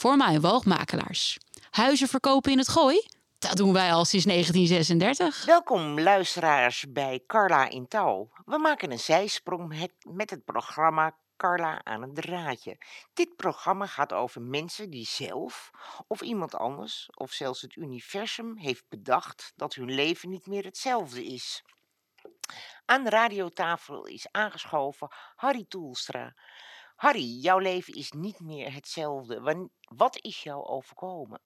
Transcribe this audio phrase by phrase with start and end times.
[0.00, 1.38] voor mij woogmakelaars.
[1.70, 3.06] Huizen verkopen in het gooi?
[3.38, 5.44] Dat doen wij al sinds 1936.
[5.44, 8.30] Welkom luisteraars bij Carla in Touw.
[8.44, 12.78] We maken een zijsprong met het programma Carla aan het draadje.
[13.14, 15.70] Dit programma gaat over mensen die zelf
[16.06, 21.24] of iemand anders of zelfs het universum heeft bedacht dat hun leven niet meer hetzelfde
[21.24, 21.62] is.
[22.84, 26.34] Aan de radiotafel is aangeschoven Harry Toelstra.
[27.00, 29.68] Harry, jouw leven is niet meer hetzelfde.
[29.96, 31.40] Wat is jou overkomen?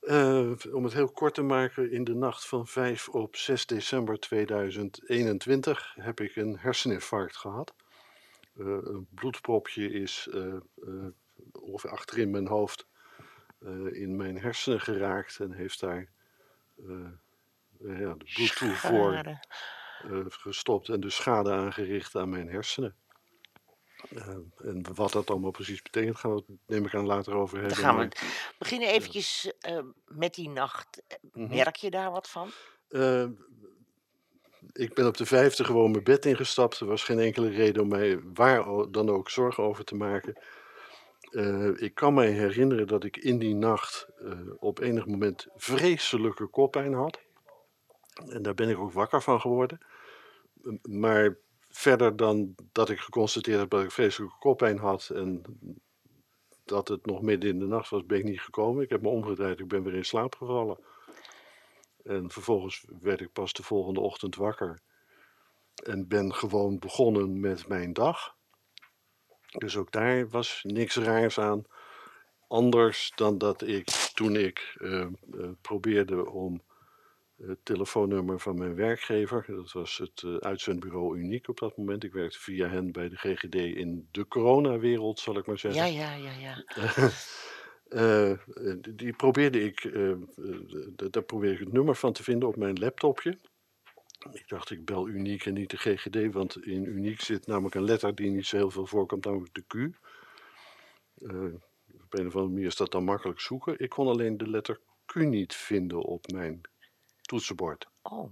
[0.00, 4.18] Eh, om het heel kort te maken, in de nacht van 5 op 6 december
[4.18, 7.74] 2021 heb ik een herseninfarct gehad.
[8.56, 10.54] Eh, een bloedpropje is eh,
[11.52, 12.86] ongeveer achterin mijn hoofd
[13.90, 16.08] in mijn hersenen geraakt en heeft daar
[17.78, 19.38] ja, de bloedtoevoer
[20.28, 22.96] gestopt en dus schade aangericht aan mijn hersenen.
[24.16, 24.28] Eh,
[24.68, 27.66] en wat dat allemaal precies betekent, gaan we het neem ik aan later over Dan
[27.66, 27.84] hebben.
[27.84, 31.02] gaan we maar- beginnen eventjes eh, met die nacht.
[31.06, 31.54] Eh, Mhm.
[31.54, 32.50] Merk je daar wat van?
[34.72, 36.80] Ik ben op de vijfde gewoon mijn bed ingestapt.
[36.80, 40.38] Er was geen enkele reden om mij waar dan ook zorgen over te maken.
[41.76, 44.06] Ik kan mij herinneren dat ik in die nacht
[44.58, 47.20] op enig moment vreselijke koppijn had.
[48.28, 49.78] En daar ben ik ook wakker van geworden.
[50.82, 51.36] Maar
[51.78, 55.42] verder dan dat ik geconstateerd heb dat ik vreselijke koppijn had en
[56.64, 58.82] dat het nog midden in de nacht was, ben ik niet gekomen.
[58.82, 60.78] Ik heb me omgedraaid, ik ben weer in slaap gevallen.
[62.04, 64.80] En vervolgens werd ik pas de volgende ochtend wakker.
[65.84, 68.36] En ben gewoon begonnen met mijn dag.
[69.58, 71.64] Dus ook daar was niks raars aan.
[72.48, 75.08] Anders dan dat ik toen ik eh, eh,
[75.60, 76.62] probeerde om
[77.46, 82.04] het telefoonnummer van mijn werkgever, dat was het eh, uitzendbureau Uniek op dat moment.
[82.04, 85.92] Ik werkte via hen bij de GGD in de coronawereld, zal ik maar zeggen.
[85.92, 86.64] Ja, ja, ja, ja.
[87.88, 88.38] Eh, eh,
[88.94, 90.18] die- probeerde ik, eh, eh,
[90.96, 93.38] d- daar probeerde ik het nummer van te vinden op mijn laptopje.
[94.32, 97.84] Ik dacht, ik bel Uniek en niet de GGD, want in Uniek zit namelijk een
[97.84, 99.74] letter die niet zo heel veel voorkomt, namelijk de Q.
[99.74, 101.44] Eh,
[102.02, 103.78] op een of andere manier is dat dan makkelijk zoeken.
[103.78, 106.60] Ik kon alleen de letter Q niet vinden op mijn
[107.28, 107.88] toetsenbord.
[108.02, 108.30] Oh,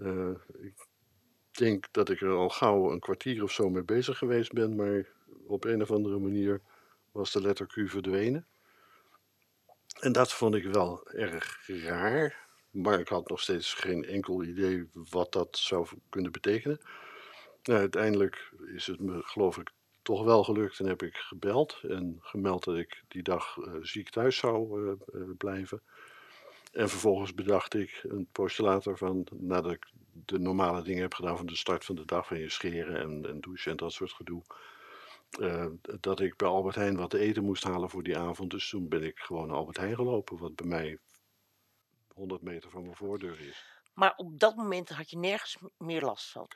[0.00, 0.86] Eh, ik
[1.50, 5.06] denk dat ik er al gauw een kwartier of zo mee bezig geweest ben, maar
[5.46, 6.60] op een of andere manier
[7.12, 8.46] was de letter Q verdwenen.
[10.00, 14.88] En dat vond ik wel erg raar, maar ik had nog steeds geen enkel idee
[14.92, 16.80] wat dat zou kunnen betekenen.
[17.62, 19.70] Nou, uiteindelijk is het me, geloof ik,
[20.02, 24.10] toch wel gelukt en heb ik gebeld en gemeld dat ik die dag eh, ziek
[24.10, 25.82] thuis zou eh, blijven.
[26.70, 31.36] En vervolgens bedacht ik een poosje later van, nadat ik de normale dingen heb gedaan
[31.36, 34.12] van de start van de dag, van je scheren en, en douchen en dat soort
[34.12, 34.42] gedoe,
[35.30, 35.66] eh,
[36.00, 38.50] dat ik bij Albert Heijn wat te eten moest halen voor die avond.
[38.50, 40.98] Dus toen ben ik gewoon naar Albert Heijn gelopen, wat bij mij
[42.14, 43.64] 100 meter van mijn voordeur is.
[43.94, 46.48] maar op dat moment had je nergens meer last van.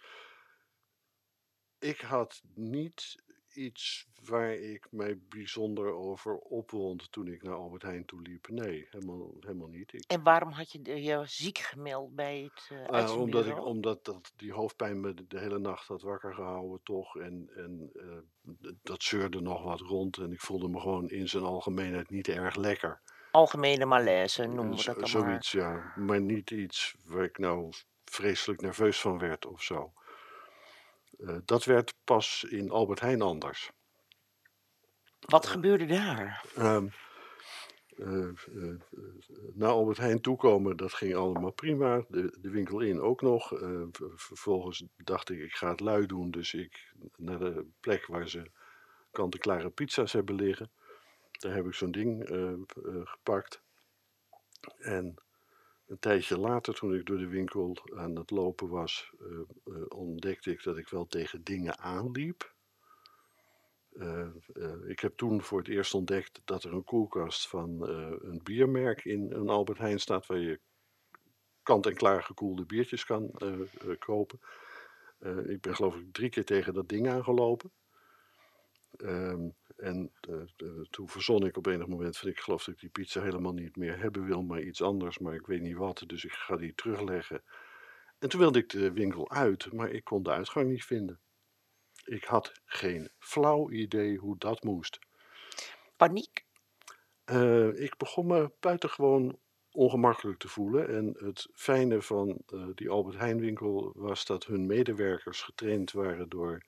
[1.79, 3.23] Ik had niet
[3.57, 8.49] iets waar ik mij bijzonder over opwond toen ik naar Albert Heijn toe liep.
[8.49, 9.93] Nee, helemaal, helemaal niet.
[9.93, 14.05] Ik, En waarom had je je ziek gemeld bij het uh, Ah, omdat ik, omdat
[14.05, 17.17] dat, die hoofdpijn me de, hele nacht had wakker gehouden toch.
[17.17, 20.17] En, en eh, dat zeurde nog wat rond.
[20.17, 23.01] En ik voelde me gewoon in zijn algemeenheid niet erg lekker.
[23.31, 25.09] Algemene malaise noemen we dat dan maar.
[25.09, 25.93] Zoiets, ja.
[25.97, 27.73] Maar niet iets waar ik nou
[28.05, 29.93] vreselijk nerveus van werd of zo.
[31.19, 33.71] Eh, dat werd pas in Albert Heijn anders.
[35.21, 36.45] Wat gebeurde daar?
[37.97, 38.29] Eh,
[39.53, 42.05] naar Albert Heijn toekomen, dat ging allemaal prima.
[42.09, 43.49] De, de winkel in ook nog.
[43.49, 46.31] Ver- vervolgens dacht ik, ik ga het lui doen.
[46.31, 48.51] Dus ik naar de plek waar ze
[49.11, 50.71] kant-en-klare pizza's hebben liggen.
[51.31, 52.29] Daar heb ik zo'n ding
[53.05, 53.63] gepakt.
[54.79, 55.15] En
[55.87, 59.27] een tijdje later, toen ik door de winkel aan het lopen was, eh,
[59.65, 62.53] eh, ontdekte ik dat ik wel tegen dingen aanliep.
[63.93, 64.29] Eh,
[64.87, 67.89] ik heb toen voor het eerst ontdekt dat er een koelkast van
[68.23, 70.61] een biermerk in een Albert Heijn staat waar je
[71.63, 73.31] kant-en-klaar gekoelde biertjes kan
[73.99, 74.41] kopen.
[75.47, 77.73] Ik ben geloof ik drie keer tegen dat ding aangelopen.
[78.97, 79.49] Ehm,
[79.85, 82.91] en eh, eh, toen verzon ik op enig moment van ik geloof dat ik die
[82.91, 86.25] pizza helemaal niet meer hebben wil, maar iets anders, maar ik weet niet wat, dus
[86.25, 87.43] ik ga die terugleggen.
[88.19, 91.21] En toen wilde ik de winkel uit, maar ik kon de uitgang niet vinden.
[92.05, 94.99] Ik had geen flauw idee hoe dat moest.
[95.97, 96.45] Paniek?
[97.25, 99.39] Eh, ik begon me buitengewoon
[99.71, 100.89] ongemakkelijk te voelen.
[100.89, 102.43] En het fijne van
[102.75, 106.65] die Albert Heijn winkel was dat hun medewerkers getraind waren door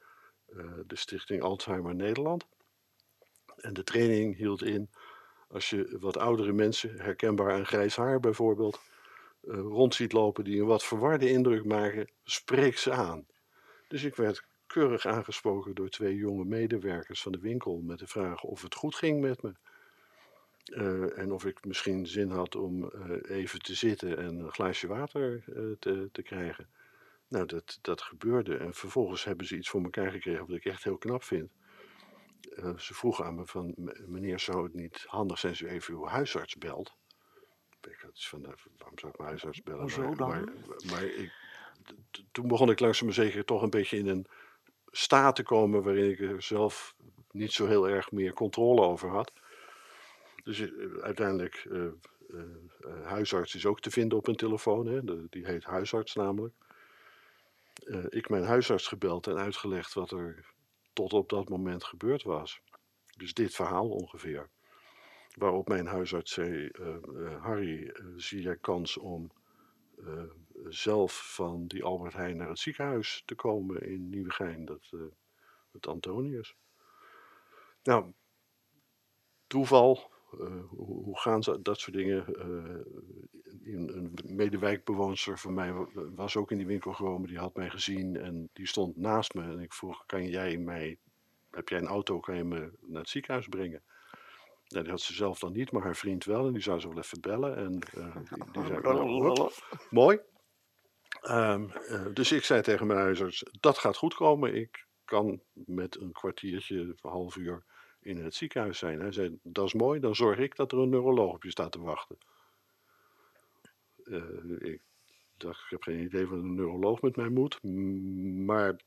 [0.86, 2.46] de Stichting Alzheimer Nederland.
[3.66, 4.90] En de training hield in,
[5.48, 8.80] als je wat oudere mensen, herkenbaar aan grijs haar bijvoorbeeld,
[9.42, 13.26] uh, rond ziet lopen die een wat verwarde indruk maken, spreek ze aan.
[13.88, 18.42] Dus ik werd keurig aangesproken door twee jonge medewerkers van de winkel met de vraag
[18.42, 19.54] of het goed ging met me.
[20.64, 24.86] Uh, en of ik misschien zin had om uh, even te zitten en een glaasje
[24.86, 25.44] water
[25.78, 26.68] te, te, krijgen.
[27.28, 28.56] Nou, dat, dat gebeurde.
[28.56, 31.50] En vervolgens hebben ze iets voor elkaar gekregen wat ik echt heel knap vind.
[32.76, 33.74] Ze vroegen aan me van,
[34.06, 36.96] meneer, zou het niet handig zijn als u even uw huisarts belt?
[37.80, 39.80] Ik had van, nou, waarom zou ik mijn huisarts bellen?
[39.80, 40.28] Hoezo dan?
[40.28, 40.44] Maar,
[40.90, 41.32] maar ik,
[42.32, 44.26] toen begon ik langzaam maar zeker toch een beetje in een
[44.90, 46.94] staat te komen waarin ik er zelf
[47.30, 49.32] niet zo heel erg meer controle over had.
[50.44, 51.86] Dus uh, uiteindelijk, uh,
[53.04, 55.04] huisarts is ook te vinden op een telefoon, hè?
[55.04, 56.54] De, die heet huisarts namelijk.
[58.08, 60.54] ik mijn huisarts gebeld en uitgelegd wat er
[60.96, 62.60] tot op dat moment gebeurd was.
[63.16, 64.50] Dus dit verhaal ongeveer.
[65.34, 66.70] Waarop mijn huisarts zei:
[67.40, 69.30] Harry, zie jij kans om
[70.68, 74.90] zelf van die Albert Heijn naar het ziekenhuis te komen in Nieuwegein, dat,
[75.72, 76.56] het Antonius?
[77.82, 78.12] Nou,
[79.46, 80.10] toeval,
[80.68, 82.24] hoe, hoe, gaan ze, dat soort dingen.
[82.38, 83.04] Uh,
[83.74, 85.72] een medewijkbewoonster van mij
[86.14, 89.42] was ook in die winkel gekomen, die had mij gezien en die stond naast me.
[89.42, 90.98] En ik vroeg, kan jij mij,
[91.50, 93.82] heb jij een auto, kan je me naar het ziekenhuis brengen?
[94.68, 96.46] Nou, die had ze zelf dan niet, maar haar vriend wel.
[96.46, 97.56] En die zou ze wel even bellen.
[97.56, 99.50] En uh, die, die zei, nou,
[99.90, 100.20] mooi.
[101.28, 101.72] Um,
[102.14, 104.54] dus ik zei tegen mijn huisarts, dat gaat goed komen.
[104.54, 107.64] Ik kan met een kwartiertje, een half uur
[108.06, 109.00] in het ziekenhuis zijn.
[109.00, 111.72] Hij zei, dat is mooi, dan zorg ik dat er een neuroloog op je staat
[111.72, 112.18] te wachten.
[114.04, 114.80] Uh, ik
[115.36, 117.62] dacht, ik heb geen idee wat een neuroloog met mij moet,
[118.46, 118.80] maar...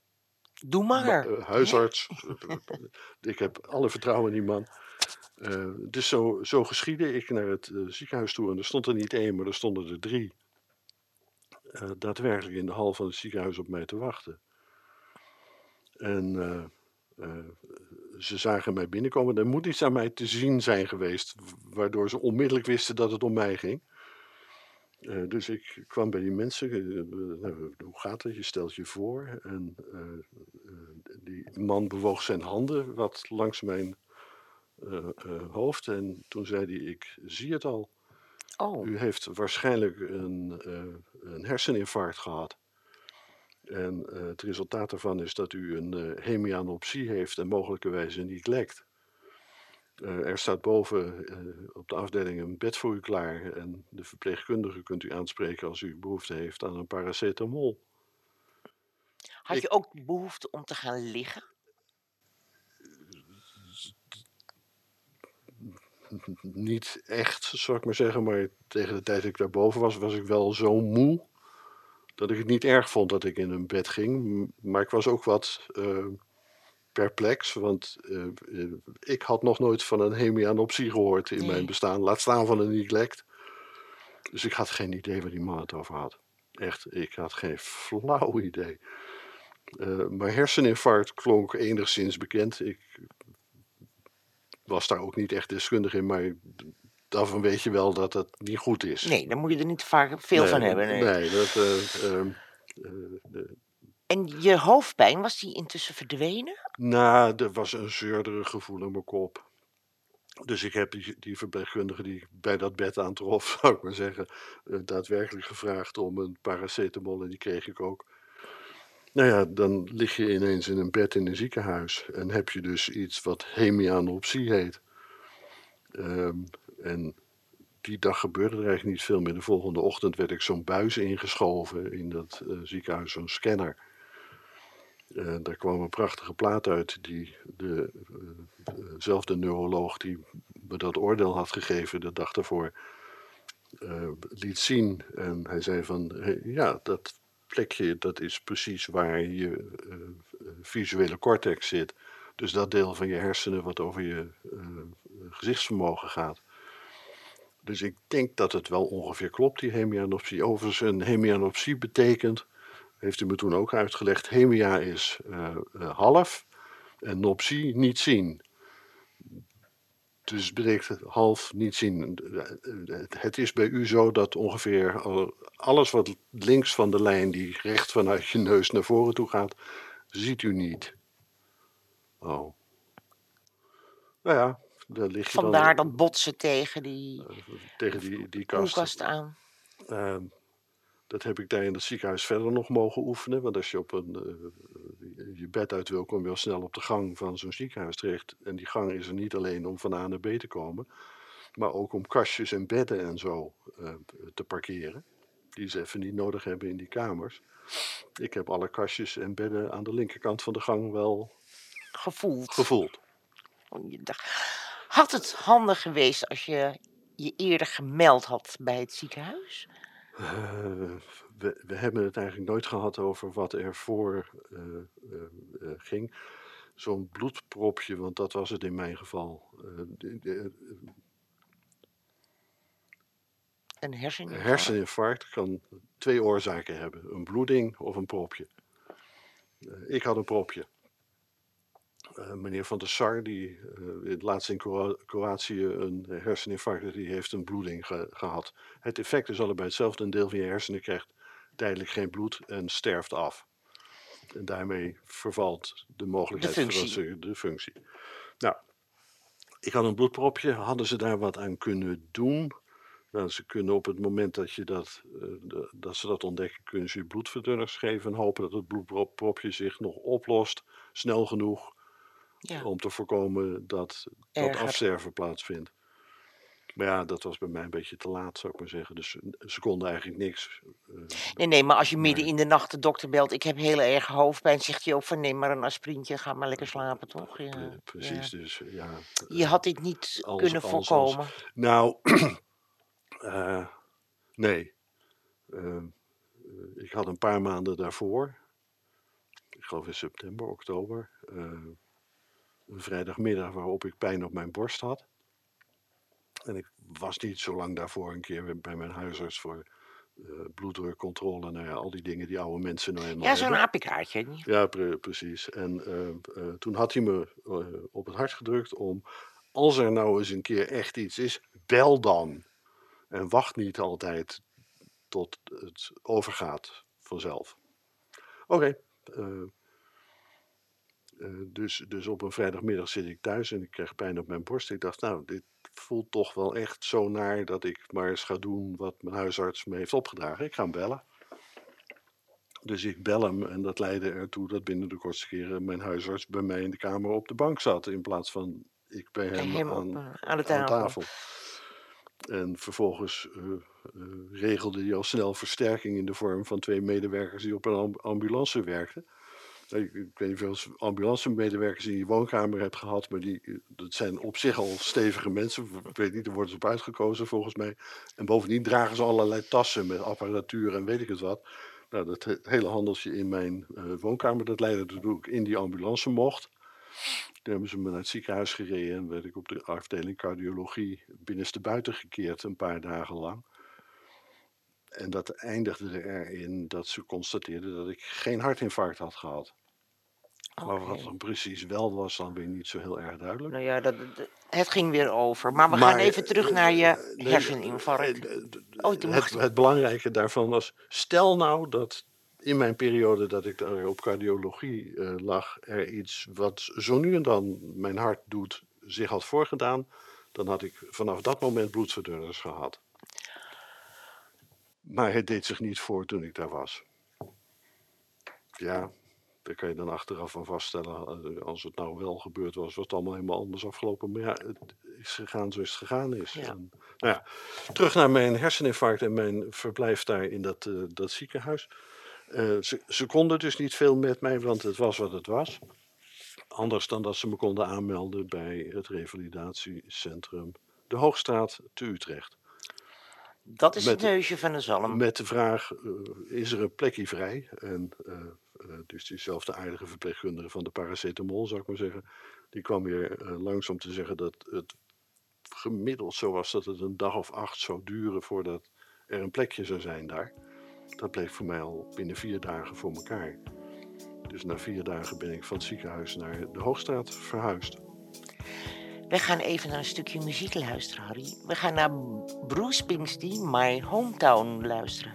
[0.66, 1.28] Doe maar.
[1.28, 2.10] Uh, huisarts,
[3.22, 4.68] ik heb alle vertrouwen in die man.
[5.36, 9.14] Uh, dus zo, zo geschiedde ik naar het ziekenhuis toe en er stond er niet
[9.14, 10.34] één, maar er stonden er drie.
[11.98, 14.40] daadwerkelijk in de hal van het ziekenhuis op mij te wachten.
[15.98, 16.36] En
[18.20, 19.38] ze zagen mij binnenkomen.
[19.38, 21.36] Er moet iets aan mij te zien zijn geweest,
[21.70, 23.82] waardoor ze onmiddellijk wisten dat het om mij ging.
[25.02, 26.70] Uh, dus ik kwam bij die mensen.
[26.70, 27.52] Uh,
[27.84, 28.36] hoe gaat het?
[28.36, 29.40] Je stelt je voor.
[29.44, 29.76] En
[31.24, 33.98] die man bewoog zijn handen wat langs mijn
[35.52, 35.88] hoofd.
[35.88, 37.90] En toen zei hij: Ik zie het al.
[38.58, 38.88] Oh.
[38.88, 40.62] U heeft waarschijnlijk een,
[41.20, 42.58] een herseninfarct gehad.
[43.70, 48.28] En uh, het resultaat daarvan is dat u een uh, hemianopsie heeft en mogelijkerwijze een
[48.28, 48.86] neglect.
[49.96, 51.26] Uh, er staat boven
[51.74, 55.82] op de afdeling een bed voor u klaar en de verpleegkundige kunt u aanspreken als
[55.82, 57.80] u behoefte heeft aan een paracetamol.
[59.42, 59.74] Had je Ik...
[59.74, 61.44] ook behoefte om te gaan liggen?
[66.42, 70.14] Niet echt, zou ik maar zeggen, maar tegen de tijd dat ik daarboven was, was
[70.14, 71.28] ik wel zo moe
[72.20, 74.52] dat ik het niet erg vond dat ik in een bed ging.
[74.62, 76.06] Maar ik was ook wat uh,
[76.92, 78.26] perplex, want uh,
[79.00, 81.48] ik had nog nooit van een hemianopsie gehoord in nee.
[81.48, 82.00] mijn bestaan.
[82.00, 83.26] Laat staan van een neglect.
[84.32, 86.20] Dus ik had geen idee waar die man het over had.
[86.52, 88.80] Echt, ik had geen flauw idee.
[89.78, 92.60] Uh, maar herseninfarct klonk enigszins bekend.
[92.60, 93.00] Ik
[94.64, 96.36] was daar ook niet echt deskundig in, maar
[97.10, 99.02] daarvan weet je wel dat het niet goed is.
[99.02, 100.88] Nee, dan moet je er niet vaak veel nee, van hebben.
[100.88, 102.26] Nee, nee dat, uh, uh,
[103.32, 103.42] uh,
[104.10, 106.58] en je hoofdpijn, was die intussen verdwenen?
[106.78, 109.48] Nou, er was een zeurderig gevoel in mijn kop.
[110.46, 114.28] Dus ik heb die, die verpleegkundige die bij dat bed aantrof, zou ik maar zeggen,
[114.66, 118.06] eh, daadwerkelijk gevraagd om een paracetamol en die kreeg ik ook.
[119.14, 122.62] Nou ja, dan lig je ineens in een bed in een ziekenhuis en heb je
[122.62, 124.82] dus iets wat hemianopsie heet.
[125.92, 126.44] Um,
[126.82, 127.16] en
[127.82, 129.34] die dag gebeurde er eigenlijk niet veel meer.
[129.34, 133.78] De volgende ochtend werd ik zo'n buis ingeschoven in dat uh, ziekenhuis, zo'n scanner.
[135.10, 140.24] Uh, daar kwam een prachtige plaat uit die dezelfde uh, neuroloog die
[140.68, 142.72] me dat oordeel had gegeven de dag daarvoor
[144.30, 145.02] liet zien.
[145.16, 146.12] En hij zei van,
[146.44, 149.72] ja, dat plekje dat is precies waar je
[150.62, 151.96] visuele cortex zit.
[152.36, 154.28] Dus dat deel van je hersenen wat over je
[155.30, 156.42] gezichtsvermogen gaat.
[157.62, 160.46] Dus ik denk dat het wel ongeveer klopt, die hemianopsie.
[160.46, 162.46] Overigens, een hemianopsie betekent,
[162.98, 166.46] heeft u me toen ook uitgelegd, hemia is uh, uh, half
[167.00, 168.42] en nopsie niet zien.
[170.24, 172.20] Dus betekent half niet zien.
[173.10, 175.02] Het is bij u zo dat ongeveer
[175.56, 179.56] alles wat links van de lijn, die recht vanuit je neus naar voren toe gaat,
[180.08, 180.96] ziet u niet.
[182.20, 182.54] Oh.
[184.22, 184.60] Nou ja,
[184.92, 187.36] daar lig je dan Vandaar dat botsen tegen die eh,
[187.78, 188.74] tegen die, die kast.
[188.74, 189.38] koelkast aan.
[189.88, 190.22] Ehm,
[191.08, 193.42] dat heb ik daar in het ziekenhuis verder nog mogen oefenen.
[193.42, 196.74] Want als je op een, eh, je bed uit wil, kom je al snel op
[196.74, 198.36] de gang van zo'n ziekenhuis terecht.
[198.44, 200.88] En die gang is er niet alleen om van A naar B te komen,
[201.54, 203.94] maar ook om kastjes en bedden en zo eh,
[204.34, 205.04] te parkeren.
[205.50, 207.42] Die ze even niet nodig hebben in die kamers.
[208.22, 211.32] Ik heb alle kastjes en bedden aan de linkerkant van de gang wel
[211.92, 212.52] Gevoeld.
[212.54, 213.00] gevoeld.
[213.70, 214.58] Oh, je dacht-
[214.90, 216.80] Had het handig geweest als je
[217.16, 219.68] je eerder gemeld had bij het ziekenhuis?
[220.18, 220.96] Eh,
[221.38, 224.60] we, we hebben het eigenlijk nooit gehad over wat er voor eh,
[225.12, 226.16] eh, ging.
[226.76, 229.48] Zo'n bloedpropje, want dat was het in mijn geval.
[229.88, 230.52] De- de-
[233.80, 234.48] Een Een herseninfarct?
[234.48, 235.62] herseninfarct kan
[235.98, 238.48] twee oorzaken hebben: een bloeding of een propje.
[239.88, 240.66] Ik had een propje.
[242.16, 243.60] Eh, meneer Van der Sar, die
[244.04, 248.54] het laatst in Kroa- Kroatië een herseninfarct die heeft een bloeding ge- gehad.
[248.80, 251.08] Het effect is allebei hetzelfde: een deel van je hersenen krijgt
[251.56, 253.46] tijdelijk geen bloed en sterft af.
[254.36, 256.88] En daarmee vervalt de mogelijkheid functie.
[256.88, 257.74] ze- de functie.
[258.38, 258.56] Nou,
[259.60, 260.52] ik had een bloedpropje.
[260.52, 262.52] Hadden ze daar wat aan kunnen doen?
[263.12, 266.64] Nou, ze kunnen op het moment dat, je dat, eh, de- dat ze dat ontdekken,
[266.64, 271.76] kunnen ze je bloedverdunners geven en hopen dat het bloedpropje zich nog oplost, snel genoeg,
[272.40, 275.72] Ja, om te voorkomen dat dat afsterven plaatsvindt.
[276.74, 278.96] Maar ja, dat was bij mij een beetje te laat, zou ik maar zeggen.
[278.96, 280.62] Dus eh, ze konden eigenlijk niks.
[280.88, 280.96] eh,
[281.36, 283.82] Nee, nee, maar als je midden in de nacht de dokter belt, ik heb heel
[283.82, 287.38] erg hoofdpijn, zegt hij ook van neem maar een aspirintje, ga maar lekker slapen, toch?
[287.38, 287.78] Ja, pre- ja.
[287.84, 288.90] precies, dus eh, ja.
[289.28, 291.28] Je had dit niet Alles- kunnen voorkomen.
[291.54, 291.96] Nou,
[293.22, 293.68] eh,
[294.34, 294.74] nee.
[295.50, 295.84] Eh, eh,
[296.76, 298.38] ik had een paar maanden daarvoor,
[299.50, 301.52] ik geloof in september, oktober, eh,
[302.70, 305.06] een vrijdagmiddag waarop ik pijn op mijn borst had.
[306.46, 309.64] En ik was niet zo lang daarvoor een keer bij mijn huisarts voor
[310.16, 310.24] eh,
[310.54, 311.52] bloeddrukcontrole.
[311.52, 313.54] Nou ja, al die dingen die oude mensen nou eenmaal Ja, zo'n.
[313.54, 314.22] APK'tje.
[314.22, 314.46] niet?
[314.46, 315.50] Ja, pre- precies.
[315.50, 316.08] En eh,
[316.44, 317.28] eh, toen had hij me
[317.92, 319.04] op het hart gedrukt om,
[319.52, 322.44] als er nou eens een keer echt iets is, bel dan.
[323.10, 324.42] En wacht niet altijd
[325.08, 327.58] tot het overgaat vanzelf.
[328.48, 328.78] Oké.
[331.20, 334.44] Eh, dus, dus op een vrijdagmiddag zit ik thuis en ik krijg pijn op mijn
[334.44, 334.72] borst.
[334.72, 338.36] Ik dacht, nou, dit voelt toch wel echt zo naar dat ik maar eens ga
[338.36, 340.46] doen wat mijn huisarts me heeft opgedragen.
[340.46, 341.04] Ik ga hem bellen.
[342.62, 346.28] Dus ik bel hem en dat leidde ertoe dat binnen de kortste keren mijn huisarts
[346.28, 347.88] bij mij in de kamer op de bank zat.
[347.88, 351.04] In plaats van ik bij hem, op, aan, eh, aan de aan tafel.
[352.30, 353.42] En vervolgens eh,
[354.32, 358.02] regelde hij al snel versterking in de vorm van twee medewerkers die op een amb-
[358.02, 359.06] ambulance werkten.
[359.72, 364.20] Ik, weet niet je ambulance-medewerkers in je woonkamer hebt gehad, maar die, eh, dat zijn
[364.20, 365.70] op zich al stevige mensen.
[365.88, 367.76] Ik weet niet, daar worden ze op uitgekozen volgens mij.
[368.16, 371.48] En bovendien dragen ze allerlei tassen met apparatuur en weet ik het wat.
[371.90, 375.58] Nou, dat he- hele handeltje in mijn eh, woonkamer, dat leidde ertoe ik in die
[375.58, 376.50] ambulance mocht.
[377.42, 381.04] Toen hebben ze me naar het ziekenhuis gereden en werd ik op de afdeling cardiologie
[381.08, 383.44] binnenste buiten gekeerd een paar dagen lang.
[384.90, 389.54] En dat eindigde erin dat ze constateerden dat ik geen hartinfarct had gehad.
[390.66, 393.54] Maar wat dan precies wel was, dan weer niet zo heel erg duidelijk.
[393.54, 393.96] Nou ja, dat,
[394.50, 395.52] het ging weer over.
[395.54, 398.26] Maar we Maar, gaan even terug naar je eh, nee, herseninfarct.
[398.26, 398.38] eh,
[398.78, 402.06] Oh, het, het belangrijke daarvan was, stel nou dat
[402.40, 407.16] in mijn periode dat ik daar op cardiologie eh, lag, er iets wat zo nu
[407.16, 409.88] en dan mijn hart doet, zich had voorgedaan,
[410.32, 412.80] dan had ik vanaf dat moment bloedverdunners gehad.
[414.82, 416.84] Maar het deed zich niet voor toen ik daar was.
[418.58, 418.92] Ja,
[419.50, 421.24] daar kan je dan achteraf van vaststellen.
[421.36, 424.12] eh, Als het nou wel gebeurd was, was het allemaal helemaal anders afgelopen.
[424.12, 424.58] Maar ja, het
[425.00, 426.34] is gegaan zoals het gegaan is.
[426.34, 426.42] Ja.
[426.48, 427.24] En, nou ja,
[427.74, 431.70] terug naar mijn herseninfarct en mijn verblijf daar in dat, eh, dat ziekenhuis.
[432.28, 435.60] Eh, ze, ze konden dus niet veel met mij, want het was wat het was.
[436.48, 440.52] Anders dan dat ze me konden aanmelden bij het revalidatiecentrum
[440.88, 442.38] De Hoogstraat te Utrecht.
[443.44, 444.98] Dat is het met- neusje van de zalm.
[444.98, 445.72] Met de vraag,
[446.28, 447.50] is er een plekje vrij?
[447.60, 447.90] En
[448.86, 452.04] dus diezelfde aardige verpleegkundige van de paracetamol, zou ik maar zeggen,
[452.50, 454.76] die kwam weer eh, langs om te zeggen dat het
[455.50, 458.70] gemiddeld zo was dat het een dag of acht zou duren voordat
[459.08, 460.34] er een plekje zou zijn daar.
[460.96, 463.40] Dat bleek voor mij al binnen vier dagen voor elkaar.
[464.28, 467.78] Dus na vier dagen ben ik van het ziekenhuis naar de Hoogstraat verhuisd.
[469.08, 471.34] We gaan even naar een stukje muziek luisteren, Harry.
[471.46, 471.92] We gaan naar
[472.48, 475.14] Bruce Springsteen, My Hometown luisteren.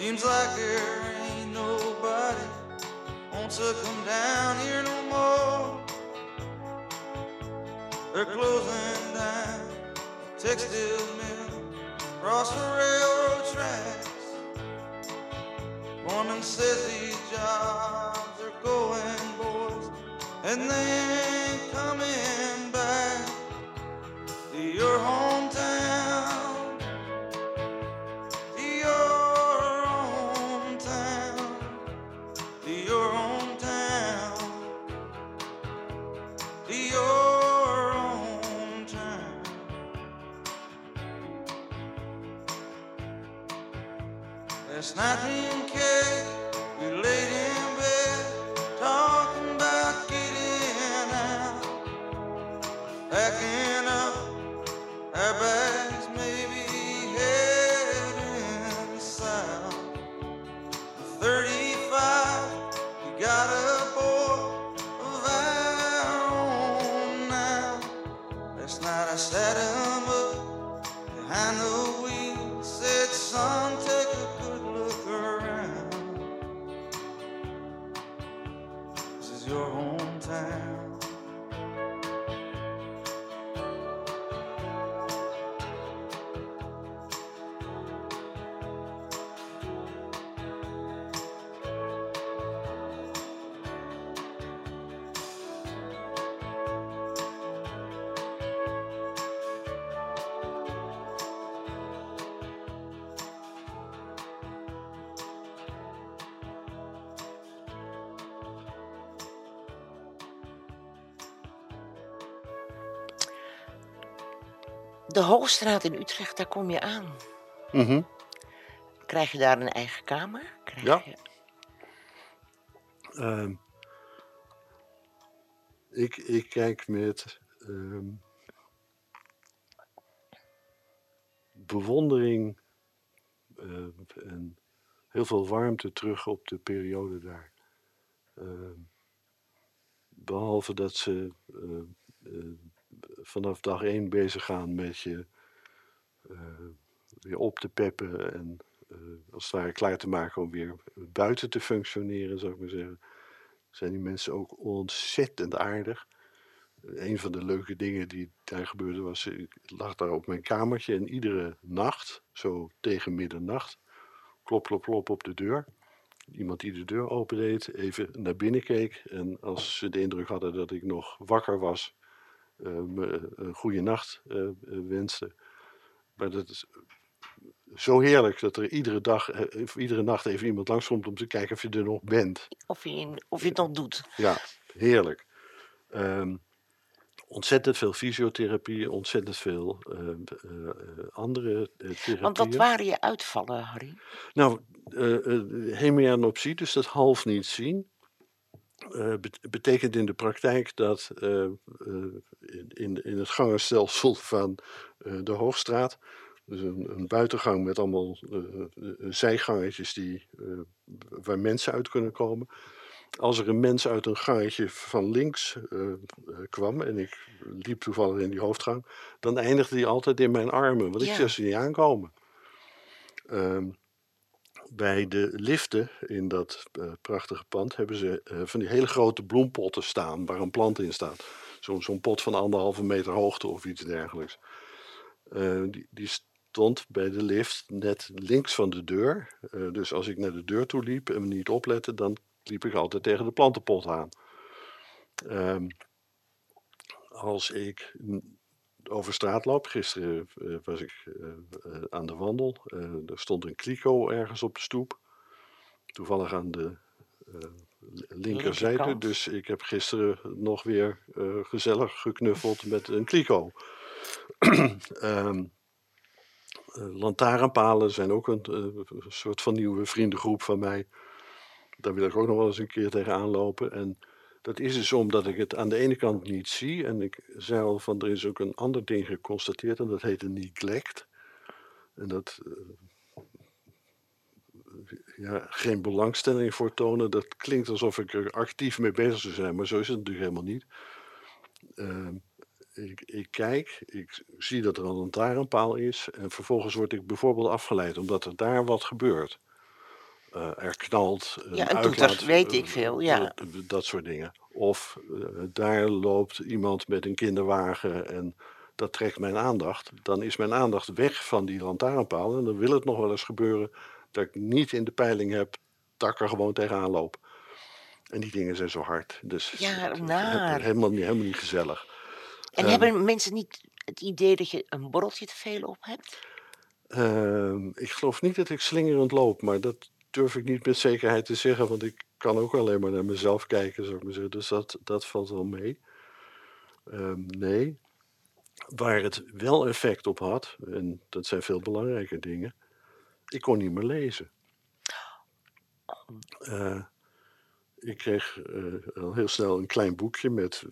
[0.05, 2.45] Seems like there ain't nobody
[3.33, 5.83] wants to come down here no more.
[8.13, 9.62] They're closing down
[10.38, 11.74] textile mill
[12.19, 14.09] across the railroad tracks.
[16.05, 19.89] Foreman says these jobs are going, boys,
[20.44, 20.87] and they
[21.50, 23.27] ain't coming back
[24.53, 25.34] to your hometown,
[115.07, 117.15] De Hoogstraat in Utrecht, daar kom je aan.
[117.72, 118.01] Mhm.
[119.05, 120.57] Krijg je daar een eigen kamer?
[120.63, 121.01] Krijg Ja.
[121.05, 121.18] Je...
[123.11, 123.55] Ehm,
[125.89, 128.09] ik, ik kijk met ehm,
[131.51, 132.59] bewondering
[133.55, 134.57] eh, en
[135.07, 137.51] heel veel warmte terug op de periode daar.
[138.33, 138.79] Ehm,
[140.09, 142.64] behalve dat ze eh,
[143.25, 145.25] vanaf dag één bezig gaan met je
[146.29, 146.66] eh,
[147.20, 148.57] weer op te peppen en
[148.90, 148.98] eh,
[149.31, 153.00] als het ware klaar te maken om weer buiten te functioneren, zou ik maar zeggen
[153.75, 156.07] zijn die mensen ook ontzettend aardig.
[156.81, 160.96] Een van de leuke dingen die daar gebeurde was, ik lag daar op mijn kamertje
[160.96, 163.79] en iedere nacht, zo tegen middernacht,
[164.44, 165.66] klop, klop, klop op de deur.
[166.31, 170.53] Iemand die de deur opendeed, even naar binnen keek en als ze de indruk hadden
[170.53, 171.96] dat ik nog wakker was,
[172.63, 174.51] me een goede nacht eh, eh,
[174.87, 175.31] wenste.
[176.13, 176.65] Maar dat is
[177.75, 181.25] zo heerlijk dat er iedere dag, eh, of iedere nacht even iemand langskomt om te
[181.25, 182.48] kijken of je er nog bent.
[182.68, 184.03] Of, je, in- of je het nog doet.
[184.15, 184.37] Ja,
[184.74, 185.25] heerlijk.
[185.89, 186.35] Ehm,
[187.27, 192.57] ontzettend veel fysiotherapie, ontzettend veel eh, eh, eh, andere eh, Want wat therapieën.
[192.57, 193.98] waren je uitvallen, Harry?
[194.33, 197.89] Nou, eh eh, hemianopsie, dus dat half niet zien,
[198.77, 201.51] eh, bet- betekent in de praktijk dat eh, eh,
[202.68, 204.57] in, in, het gangenstelsel van
[204.98, 205.98] de Hoogstraat,
[206.46, 208.18] dus een, een buitengang met allemaal
[209.09, 210.27] zijgangetjes die,
[211.09, 212.48] waar mensen uit kunnen komen.
[213.20, 215.57] Als er een mens uit een gangetje van links
[216.50, 218.85] kwam en ik liep toevallig in die hoofdgang,
[219.20, 222.14] dan eindigde die altijd in mijn armen, want ik zag ze niet aankomen.
[223.25, 223.70] Ehm,
[224.75, 229.24] bij de liften in dat eh, prachtige pand hebben ze eh, van die hele grote
[229.24, 231.25] bloempotten staan waar een plant in staat.
[231.59, 234.40] Zo'n pot van anderhalve meter hoogte of iets dergelijks.
[235.24, 239.38] Eh, die, die stond bij de lift net links van de deur.
[239.72, 242.74] Dus als ik naar de deur toe liep en me niet oplette, dan liep ik
[242.74, 244.09] altijd tegen de plantenpot aan.
[245.27, 245.68] Ehm,
[247.09, 247.96] als ik
[248.89, 252.55] over straat loop, gisteren eh, was ik eh, eh, aan de wandel,
[253.05, 255.00] er stond een kliko ergens op de stoep.
[255.85, 256.75] Toevallig aan de
[258.07, 258.75] linkerzijde.
[258.75, 259.01] Linkerkant.
[259.01, 261.00] Dus ik heb gisteren nog weer
[261.43, 263.51] gezellig geknuffeld met een kliko.
[266.75, 270.87] Eh, lantaarnpalen zijn ook een, een soort van nieuwe vriendengroep van mij.
[271.77, 273.71] Daar wil ik ook nog wel eens een keer tegenaan lopen.
[273.71, 273.98] En
[274.46, 276.86] dat is dus omdat ik het aan de ene kant niet zie.
[276.86, 280.24] En ik zei al van er is ook een ander ding geconstateerd en dat heet
[280.24, 281.08] een neglect.
[281.96, 282.51] En dat eh,
[285.18, 287.12] ja, geen belangstelling voor tonen.
[287.12, 290.25] Dat klinkt alsof ik er actief mee bezig zou zijn, maar zo is het natuurlijk
[290.25, 290.66] helemaal niet.
[291.75, 292.16] Ehm,
[292.74, 297.48] ik, ik kijk, ik zie dat er een lantaarnpaal is en vervolgens word ik bijvoorbeeld
[297.48, 299.40] afgeleid omdat er daar wat gebeurt.
[300.35, 303.19] Eh, er knalt Ja, een toeter, uitlaat, weet eh, ik veel, ja.
[303.35, 304.31] Dat, dat soort dingen.
[304.51, 308.35] Of eh, daar loopt iemand met een kinderwagen en
[308.75, 309.91] dat trekt mijn aandacht.
[310.03, 313.24] Dan is mijn aandacht weg van die lantaarnpaal en dan wil het nog wel eens
[313.24, 313.71] gebeuren
[314.11, 315.55] dat ik niet in de peiling heb
[315.98, 317.17] dat ik er gewoon tegenaan loop.
[318.09, 319.19] En die dingen zijn zo hard.
[319.21, 320.61] Dus Ja, naar.
[320.61, 321.85] helemaal, niet, helemaal niet gezellig.
[322.53, 326.19] En Ehm, hebben mensen niet het idee dat je een borreltje te veel op hebt?
[326.87, 331.25] Ehm, ik geloof niet dat ik slingerend loop, maar dat durf ik niet met zekerheid
[331.25, 334.31] te zeggen, want ik kan ook alleen maar naar mezelf kijken, zou ik maar zeggen.
[334.31, 335.79] Dus dat, dat valt wel mee.
[336.85, 337.77] Ehm, nee.
[338.75, 342.55] Waar het wel effect op had, en dat zijn veel belangrijke dingen,
[343.27, 344.31] ik kon niet meer lezen.
[346.39, 346.83] Eh,
[347.75, 350.63] ik kreeg eh, al heel snel een klein boekje met,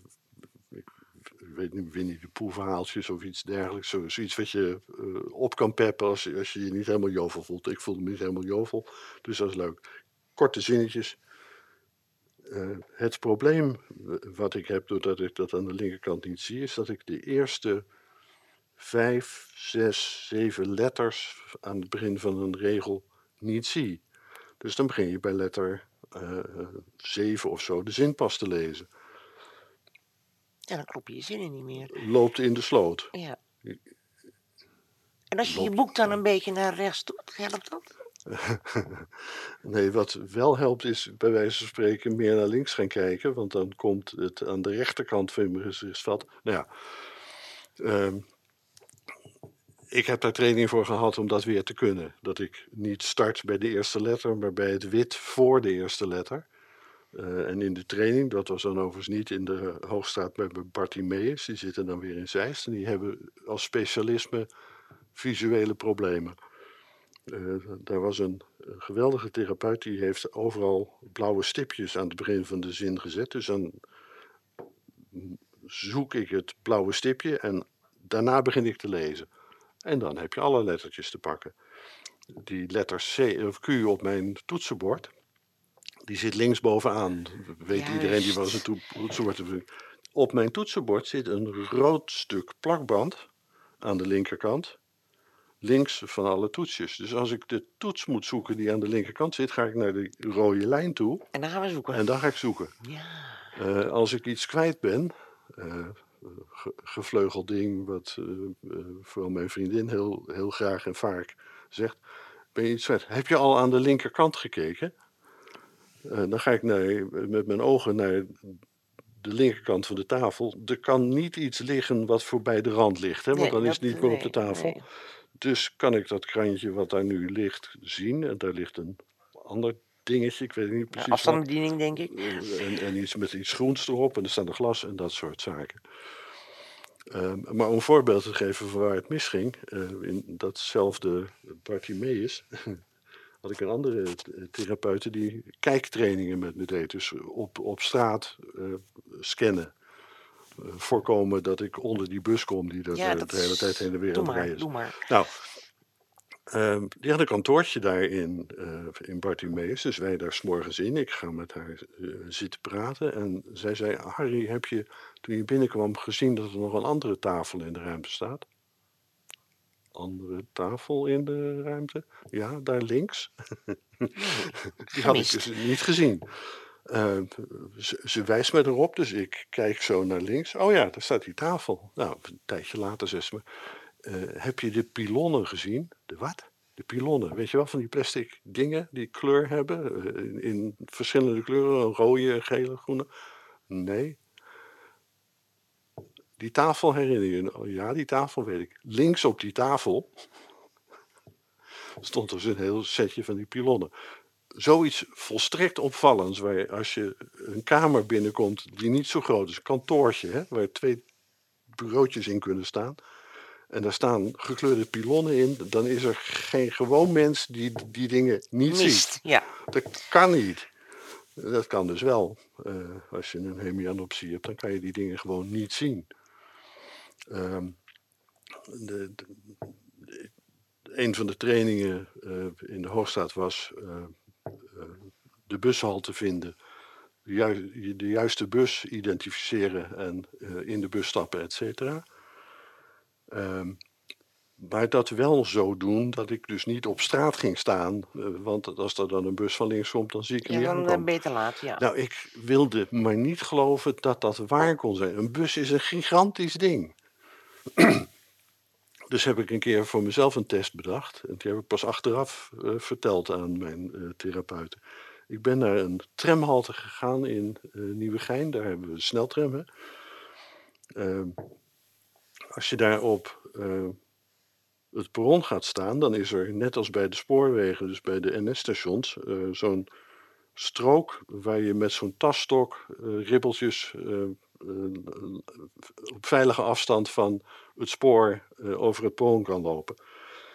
[1.56, 3.90] weet niet, Winnie de Pooh verhaaltjes of iets dergelijks.
[3.90, 7.44] Zo, zoiets wat je eh, op kan peppen als, als je je niet helemaal jovel
[7.44, 7.68] voelt.
[7.68, 8.88] Ik voelde me niet helemaal jovel,
[9.22, 10.04] dus dat is leuk.
[10.34, 11.18] Korte zinnetjes.
[12.44, 13.78] Eh, het probleem
[14.36, 17.20] wat ik heb, doordat ik dat aan de linkerkant niet zie, is dat ik de
[17.20, 17.84] eerste
[18.76, 23.04] vijf, zes, zeven letters aan het begin van een regel
[23.40, 24.02] niet zie.
[24.58, 26.40] Dus dan begin je bij letter eh,
[26.98, 28.88] zeven of zo de zin pas te lezen.
[30.66, 31.90] Ja, dan kloppen je zinnen niet meer.
[32.08, 33.08] Loopt in de sloot.
[33.12, 33.40] Ja.
[35.28, 38.02] En als je je boek dan een beetje naar rechts doet, helpt dat?
[39.62, 43.52] Nee, wat wel helpt is bij wijze van spreken meer naar links gaan kijken, want
[43.52, 46.26] dan komt het aan de rechterkant van mijn gezichtsveld.
[46.44, 46.68] Nou ja,
[47.86, 48.20] ehm,
[49.88, 52.16] ik heb daar training voor gehad om dat weer te kunnen.
[52.22, 56.08] Dat ik niet start bij de eerste letter, maar bij het wit voor de eerste
[56.08, 56.48] letter.
[57.16, 61.46] Eh, en in de training, dat was dan overigens niet in de Hoogstraat bij Bartimeus,
[61.46, 64.48] die zitten dan weer in Zeist en die hebben als specialisme
[65.12, 66.36] visuele problemen.
[67.24, 68.42] Eh, daar was een
[68.78, 73.32] geweldige therapeut die heeft overal blauwe stipjes aan het begin van de zin gezet.
[73.32, 73.72] Dus dan
[75.66, 77.66] zoek ik het blauwe stipje en
[78.02, 79.30] daarna begin ik te lezen.
[79.80, 81.54] En dan heb je alle lettertjes te pakken.
[82.44, 85.10] Die letter C of Q op mijn toetsenbord,
[86.04, 87.24] die zit links bovenaan.
[87.58, 89.42] Weet iedereen die wel eens een toe- toetsenbord.
[90.14, 93.30] Op mijn toetsenbord zit een rood stuk plakband
[93.80, 94.78] aan de linkerkant
[95.60, 96.96] links van alle toetsjes.
[96.96, 99.94] Dus als ik de toets moet zoeken die aan de linkerkant zit, ga ik naar
[99.94, 101.94] de rode lijn toe En dan gaan we zoeken.
[101.94, 102.70] en dan ga ik zoeken.
[102.82, 103.02] Ja.
[103.60, 105.12] Eh, als ik iets kwijt ben,
[105.56, 105.88] eh,
[106.50, 111.36] ge- gevleugeld ding, wat eh, vooral mijn vriendin heel, heel graag en vaak
[111.70, 111.98] zegt,
[112.54, 113.08] ben je iets kwijt?
[113.08, 114.94] Heb je al aan de linkerkant gekeken?
[116.10, 118.24] Eh, dan ga ik naar, met mijn ogen naar
[119.22, 120.56] de linkerkant van de tafel.
[120.66, 123.74] Er kan niet iets liggen wat voorbij de rand ligt, hè, want Nee, dan is
[123.74, 124.64] het niet meer op de tafel.
[124.70, 124.82] nee.
[125.32, 128.24] Dus kan ik dat krantje wat daar nu ligt zien.
[128.24, 128.96] En daar ligt een
[129.44, 131.18] ander dingetje, ik weet niet precies wat.
[131.18, 132.12] afstandsbediening, denk ik.
[132.20, 135.12] Eh, En, en iets met iets groens erop en er staan er glas en dat
[135.12, 135.82] soort zaken.
[137.04, 141.26] Ehm, maar om een voorbeeld te geven van waar het misging, eh, in datzelfde
[141.64, 142.46] Bartimeus
[143.44, 146.92] had ik een andere th- therapeute die kijktrainingen met me deed.
[146.92, 148.64] Dus op, op straat eh,
[149.20, 149.74] scannen.
[150.58, 153.56] Eh, voorkomen dat ik onder die bus kom die dat, Ja, eh, dat de hele
[153.58, 154.62] tijd heen en weer aan het rijden is.
[154.62, 155.06] doe maar.
[155.10, 155.26] Nou,
[156.44, 159.82] ehm, die had een kantoortje daar in, eh in Bartimeus.
[159.82, 160.98] Dus wij daar s'morgens in.
[160.98, 163.14] Ik ga met haar eh, zitten praten.
[163.14, 164.86] En zij zei, Harry, heb je
[165.22, 168.46] toen je binnenkwam gezien dat er nog een andere tafel in de ruimte staat?
[169.94, 172.04] Andere tafel in de ruimte?
[172.30, 173.34] Ja, daar links.
[174.94, 176.22] Die had ik dus niet gezien.
[176.84, 177.18] Eh,
[177.78, 180.56] ze, ze wijst me erop, dus ik kijk zo naar links.
[180.56, 181.92] Oh ja, daar staat die tafel.
[181.94, 183.42] Nou, een tijdje later zegt ze me:
[184.00, 185.90] eh, Heb je de pilonnen gezien?
[186.06, 186.52] De wat?
[186.74, 187.36] De pilonnen.
[187.36, 190.06] Weet je wel, van die plastic dingen die kleur hebben.
[190.16, 193.08] eh, in, in verschillende kleuren: rode, gele, groene.
[193.68, 194.18] Nee.
[196.44, 197.58] Die tafel herinner je je?
[197.58, 198.80] Oh, Ja, die tafel weet ik.
[198.82, 200.12] Links op die tafel
[202.00, 203.92] stond dus een heel setje van die pilonnen
[204.48, 206.40] zoiets volstrekt opvallends.
[206.40, 210.44] Waar je, als je een kamer binnenkomt die niet zo groot is, een kantoortje, hè,
[210.50, 211.04] waar twee
[211.76, 212.96] bureautjes in kunnen staan.
[213.68, 218.46] En daar staan gekleurde pilonnen in, dan is er geen gewoon mens die die dingen
[218.50, 219.20] niet ziet.
[219.24, 219.44] Ja.
[219.66, 220.72] Dat kan niet.
[221.34, 222.38] Dat kan dus wel.
[222.64, 222.76] Eh,
[223.12, 226.08] als je een hemianopsie hebt, dan kan je die dingen gewoon niet zien.
[227.30, 227.70] Ehm,
[228.66, 229.36] de, de-
[229.96, 230.30] de-
[230.84, 234.04] een van de trainingen eh, in de Hoogstraat was eh,
[234.44, 234.90] eh,
[235.48, 236.56] de bushalte vinden.
[237.24, 240.26] De, ju- de juiste bus identificeren en
[240.66, 242.04] in de bus stappen, et cetera.
[243.28, 243.74] Ehm,
[244.54, 248.02] maar dat wel zo doen dat ik dus niet op straat ging staan.
[248.44, 250.88] want als er dan een bus van links komt, dan zie ik hem Ja, niet
[250.88, 251.80] dan je te laat, ja.
[251.80, 255.18] Nou, ik wilde maar niet geloven dat dat waar kon zijn.
[255.18, 256.96] Een bus is een gigantisch ding.
[259.08, 261.24] dus heb ik een keer voor mezelf een test bedacht.
[261.24, 264.82] En die heb ik pas achteraf eh, verteld aan mijn eh, therapeuten.
[265.28, 268.52] Ik ben naar een tramhalte gegaan in eh, Nieuwegein.
[268.52, 269.54] Daar hebben we een sneltram.
[269.54, 269.64] Hè?
[270.88, 271.28] Ehm,
[272.50, 273.42] als je daar op
[274.92, 278.42] het perron gaat staan, dan is er net als bij de spoorwegen, dus bij de
[278.42, 279.18] NS-stations,
[279.52, 279.88] zo'n
[280.54, 283.94] strook waar je met zo'n tasstok ribbeltjes
[286.14, 287.42] op veilige afstand van
[287.78, 289.96] het spoor eh, over het perron kan lopen.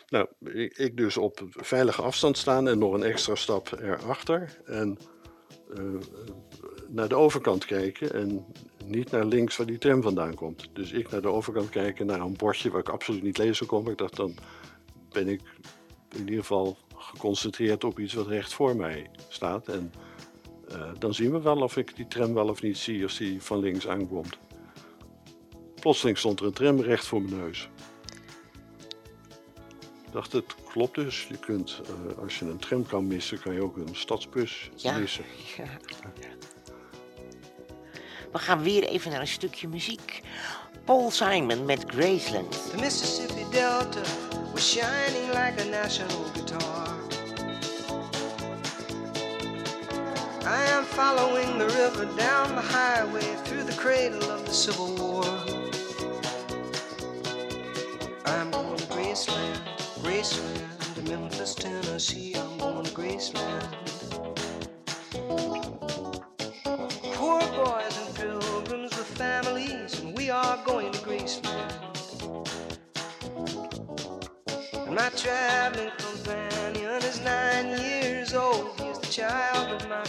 [0.09, 0.27] Nou,
[0.75, 4.61] ik, dus op veilige afstand staan en nog een extra stap erachter.
[4.65, 4.99] En
[5.75, 5.83] eh,
[6.89, 8.47] naar de overkant kijken en
[8.85, 10.69] niet naar links waar die tram vandaan komt.
[10.73, 13.91] Dus ik naar de overkant kijken naar een bordje waar ik absoluut niet lezen kon.
[13.91, 14.35] Ik dacht, dan
[15.13, 15.41] ben ik
[16.15, 19.69] in ieder geval geconcentreerd op iets wat recht voor mij staat.
[19.69, 19.93] En
[20.73, 23.43] eh, dan zien we wel of ik die tram wel of niet zie als die
[23.43, 24.39] van links aankomt.
[25.81, 27.69] Plotseling stond er een tram recht voor mijn neus.
[30.07, 31.27] Ik dacht, het klopt dus.
[31.29, 34.99] Je kunt, eh, als je een tram kan missen, kan je ook een stadsbus Ja.
[34.99, 35.25] missen.
[35.57, 35.65] Ja.
[38.33, 40.21] We gaan weer even naar een stukje muziek.
[40.85, 42.71] Paul Simon met Graceland.
[42.71, 44.01] The Mississippi Delta
[44.53, 46.68] was shining like a national guitar.
[50.51, 55.25] I am following the river down the highway through the cradle of the Civil War.
[58.25, 59.61] I'm going to Graceland,
[60.01, 62.35] Graceland, to Memphis, Tennessee.
[62.35, 63.75] I'm going to Graceland.
[67.13, 71.75] Poor boys and pilgrims with families, and we are going to Graceland.
[74.87, 78.81] And my traveling companion is nine years old.
[78.81, 80.08] He is the child of my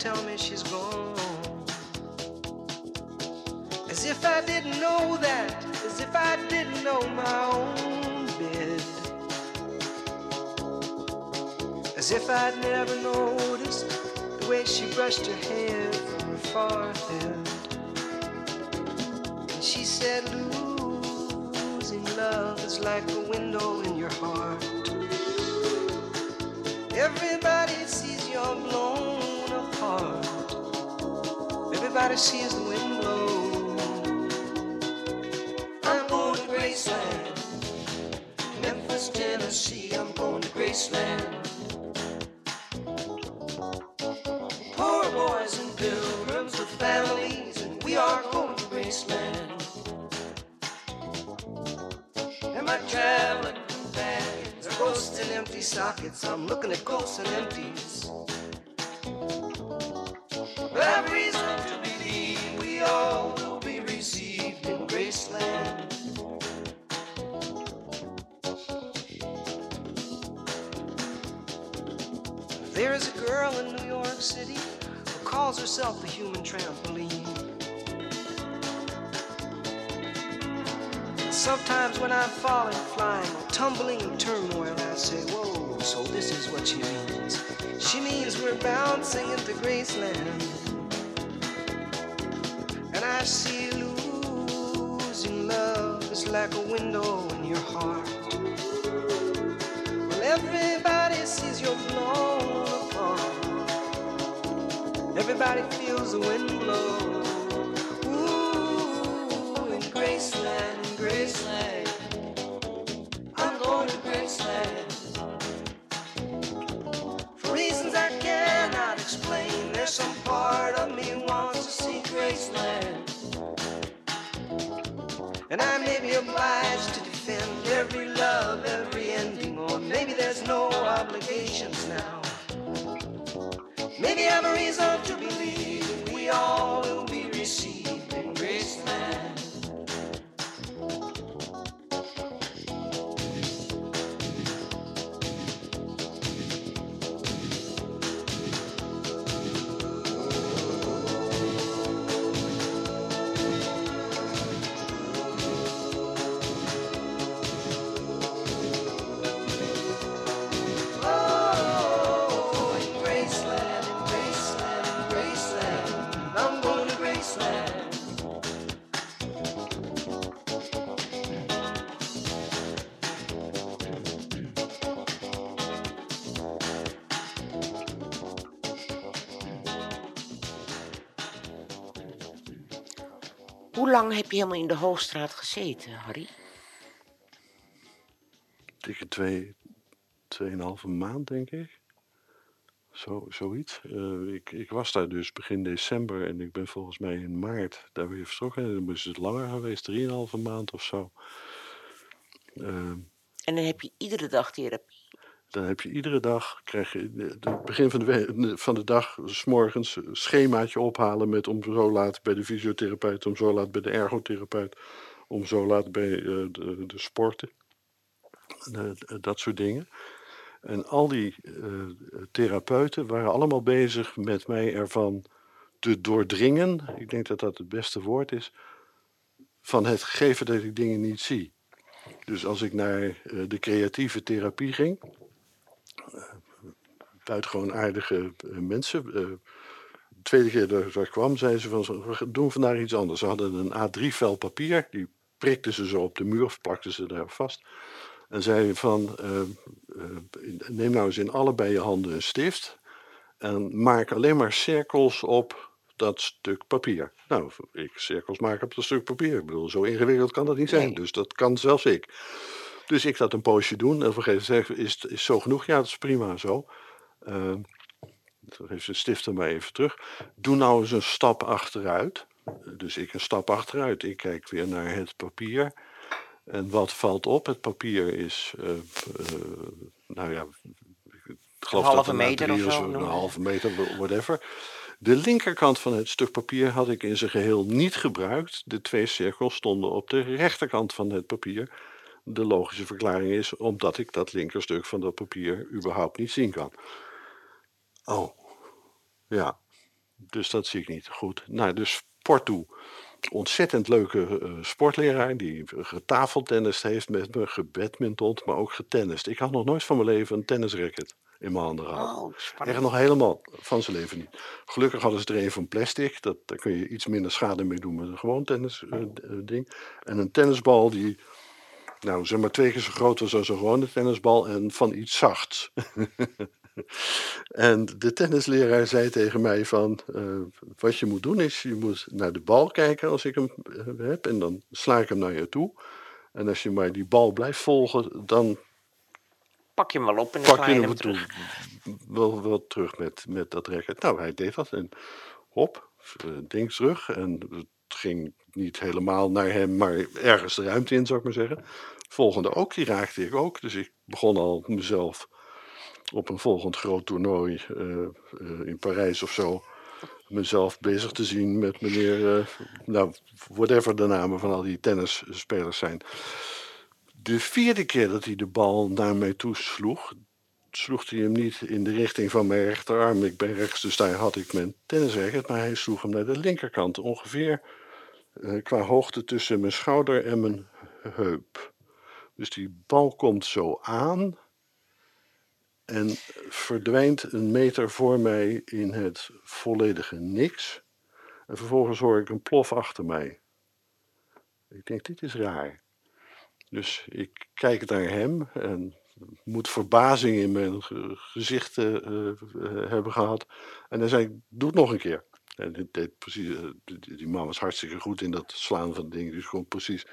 [0.00, 1.14] tell me she's gone.
[3.90, 8.82] As if I didn't know that, as if I didn't know my own bed.
[11.98, 13.90] As if I'd never noticed
[14.40, 17.48] the way she brushed her hair from her forehead.
[19.52, 24.64] And she said, Losing love is like a window in your heart.
[26.94, 29.09] Everybody sees you're blown
[29.80, 30.26] apart.
[31.74, 33.76] Everybody sees the wind blow.
[35.84, 37.36] I'm going to Graceland.
[38.62, 41.32] Memphis, Tennessee, I'm going to Graceland.
[44.76, 49.48] Poor boys and pilgrims with families, and we are going to Graceland.
[52.44, 56.24] And my traveling companions are ghosts and empty sockets.
[56.24, 58.10] I'm looking at ghosts and empties.
[74.20, 74.58] City
[75.06, 77.26] who calls herself the human trampoline.
[81.32, 86.68] Sometimes when I'm falling, flying, tumbling in turmoil, I say, Whoa, so this is what
[86.68, 87.42] she means.
[87.78, 90.42] She means we're bouncing into Graceland.
[92.92, 98.06] And I see losing love is like a window in your heart.
[100.10, 102.39] Well, everybody sees you're blown.
[105.30, 107.22] Everybody feels the wind blow.
[108.04, 111.88] Ooh, in Graceland, Graceland.
[113.36, 114.90] I'm going to Graceland.
[117.36, 123.06] For reasons I cannot explain, there's some part of me wants to see Graceland.
[125.48, 130.70] And I may be obliged to defend every love, every ending, or maybe there's no
[130.72, 131.79] obligations
[135.10, 136.69] to believe we all
[183.90, 186.28] Hoe lang heb je helemaal in de Hoogstraat gezeten, Harry?
[188.78, 189.54] dikke twee,
[190.28, 191.80] tweeënhalve maand, denk ik.
[192.92, 193.80] Zo, zoiets.
[193.82, 197.88] Eh, ik, ik was daar dus begin december en ik ben volgens mij in maart
[197.92, 198.64] daar weer vertrokken.
[198.64, 201.12] En dan is het langer geweest, drieënhalve maand of zo.
[202.54, 202.66] Eh,
[203.44, 205.08] En dan heb je iedere dag therapie.
[205.50, 209.44] Dan heb je iedere dag, krijg je de begin van de, van de dag, s
[209.44, 213.80] morgens, een schemaatje ophalen met om zo laat bij de fysiotherapeut, om zo laat bij
[213.80, 214.76] de ergotherapeut,
[215.28, 217.50] om zo laat bij eh, de, de sporten.
[218.72, 219.88] Eh, dat soort dingen.
[220.60, 221.52] En al die eh,
[222.30, 225.24] therapeuten waren allemaal bezig met mij ervan
[225.78, 226.94] te doordringen.
[226.96, 228.52] Ik denk dat dat het beste woord is.
[229.60, 231.52] Van het gegeven dat ik dingen niet zie.
[232.24, 233.14] Dus als ik naar eh,
[233.48, 235.00] de creatieve therapie ging.
[237.24, 239.06] Buitengewoon aardige eh, mensen.
[239.06, 239.12] eh,
[240.08, 243.20] de tweede keer dat ik daar kwam, zeiden ze van we doen vandaag iets anders.
[243.20, 245.08] Ze hadden een A3-vel papier, die
[245.38, 247.62] prikten ze zo op de muur of plakten ze daar vast.
[248.28, 249.46] En zeiden van, eh, eh,
[250.68, 252.78] neem nou eens in allebei je handen een stift
[253.38, 257.12] en maak alleen maar cirkels op dat stuk papier.
[257.28, 259.38] Nou, ik cirkels maken op dat stuk papier.
[259.38, 260.84] Ik bedoel, zo ingewikkeld kan dat niet zijn.
[260.84, 260.94] Nee.
[260.94, 262.08] Dus dat kan zelfs ik.
[262.90, 264.02] Dus ik dat een poosje doen.
[264.02, 265.66] En op een gegeven moment zei ik, is, is zo genoeg?
[265.66, 266.66] Ja, dat is prima zo.
[267.28, 267.54] Uh,
[268.40, 269.98] dan heeft ze stift er maar even terug.
[270.34, 272.26] Doe nou eens een stap achteruit.
[272.64, 274.02] Dus ik een stap achteruit.
[274.02, 275.72] Ik kijk weer naar het papier.
[276.44, 277.46] En wat valt op?
[277.46, 278.76] Het papier is, uh, uh,
[280.06, 280.46] nou ja,
[281.24, 283.00] ik geloof halve dat meter of zo, Een maar.
[283.00, 284.44] halve meter, whatever.
[284.98, 288.62] De linkerkant van het stuk papier had ik in zijn geheel niet gebruikt.
[288.64, 291.70] De twee cirkels stonden op de rechterkant van het papier.
[292.24, 296.72] De logische verklaring is omdat ik dat linkerstuk van dat papier überhaupt niet zien kan.
[298.04, 298.38] Oh,
[299.26, 299.58] ja.
[300.16, 301.08] Dus dat zie ik niet.
[301.08, 301.44] Goed.
[301.46, 302.66] Nou, dus sport toe.
[303.32, 309.26] Ontzettend leuke uh, sportleraar die getafeltennist heeft met me, gebadmintond, maar ook getennist.
[309.26, 312.18] Ik had nog nooit van mijn leven een tennisracket in mijn handen gehad.
[312.18, 312.34] Oh.
[312.58, 314.28] Echt nog helemaal van zijn leven niet.
[314.64, 316.22] Gelukkig hadden ze er een van plastic.
[316.22, 319.72] Dat, daar kun je iets minder schade mee doen met een gewoon tennisding.
[320.02, 321.18] en een tennisbal die,
[322.00, 325.18] nou zeg maar twee keer zo groot was als een gewone tennisbal en van iets
[325.18, 325.72] zachts.
[327.68, 330.40] en de tennisleraar zei tegen mij van, uh,
[330.78, 334.08] wat je moet doen is, je moet naar de bal kijken als ik hem uh,
[334.08, 334.26] heb.
[334.26, 335.72] En dan sla ik hem naar je toe.
[336.32, 338.58] En als je maar die bal blijft volgen, dan
[339.74, 341.26] Pak je hem wel op en dan pak je hem hem toe, terug.
[342.08, 344.02] wel, wel terug met, met dat racket.
[344.02, 344.88] Nou, hij deed dat en
[345.48, 345.90] hop,
[346.42, 347.08] ding terug.
[347.08, 347.38] En
[347.94, 351.64] ging niet helemaal naar hem, maar ergens de ruimte in, zou ik maar zeggen.
[352.08, 353.60] volgende ook, die raakte ik ook.
[353.60, 355.28] Dus ik begon al mezelf
[356.12, 358.08] op een volgend groot toernooi eh, eh,
[358.64, 359.64] in Parijs of zo
[360.28, 362.46] mezelf bezig te zien met meneer, eh,
[362.84, 363.12] nou,
[363.48, 366.00] whatever de namen van al die tennisspelers zijn.
[367.22, 370.14] De vierde keer dat hij de bal naar mij toe sloeg,
[370.70, 373.24] sloeg hij hem niet in de richting van mijn rechterarm.
[373.24, 376.38] Ik ben rechts, dus daar had ik mijn tennisracket, maar hij sloeg hem naar de
[376.38, 377.60] linkerkant, ongeveer
[378.62, 380.68] qua hoogte tussen mijn schouder en mijn
[381.02, 381.72] heup.
[382.34, 384.38] Dus die bal komt zo aan
[385.84, 386.08] en
[386.48, 390.82] verdwijnt een meter voor mij in het volledige niks.
[391.46, 393.40] En vervolgens hoor ik een plof achter mij.
[394.68, 395.82] Ik denk, dit is raar.
[396.68, 398.94] Dus ik kijk naar hem en
[399.44, 402.36] moet verbazing in mijn ge- gezicht eh, eh,
[402.90, 403.46] hebben gehad.
[403.88, 405.24] En hij zei, doe het nog een keer.
[405.56, 409.10] En dit deed precies, eh, die, die man was hartstikke goed in dat slaan van
[409.10, 409.32] dingen.
[409.32, 410.06] Dus gewoon precies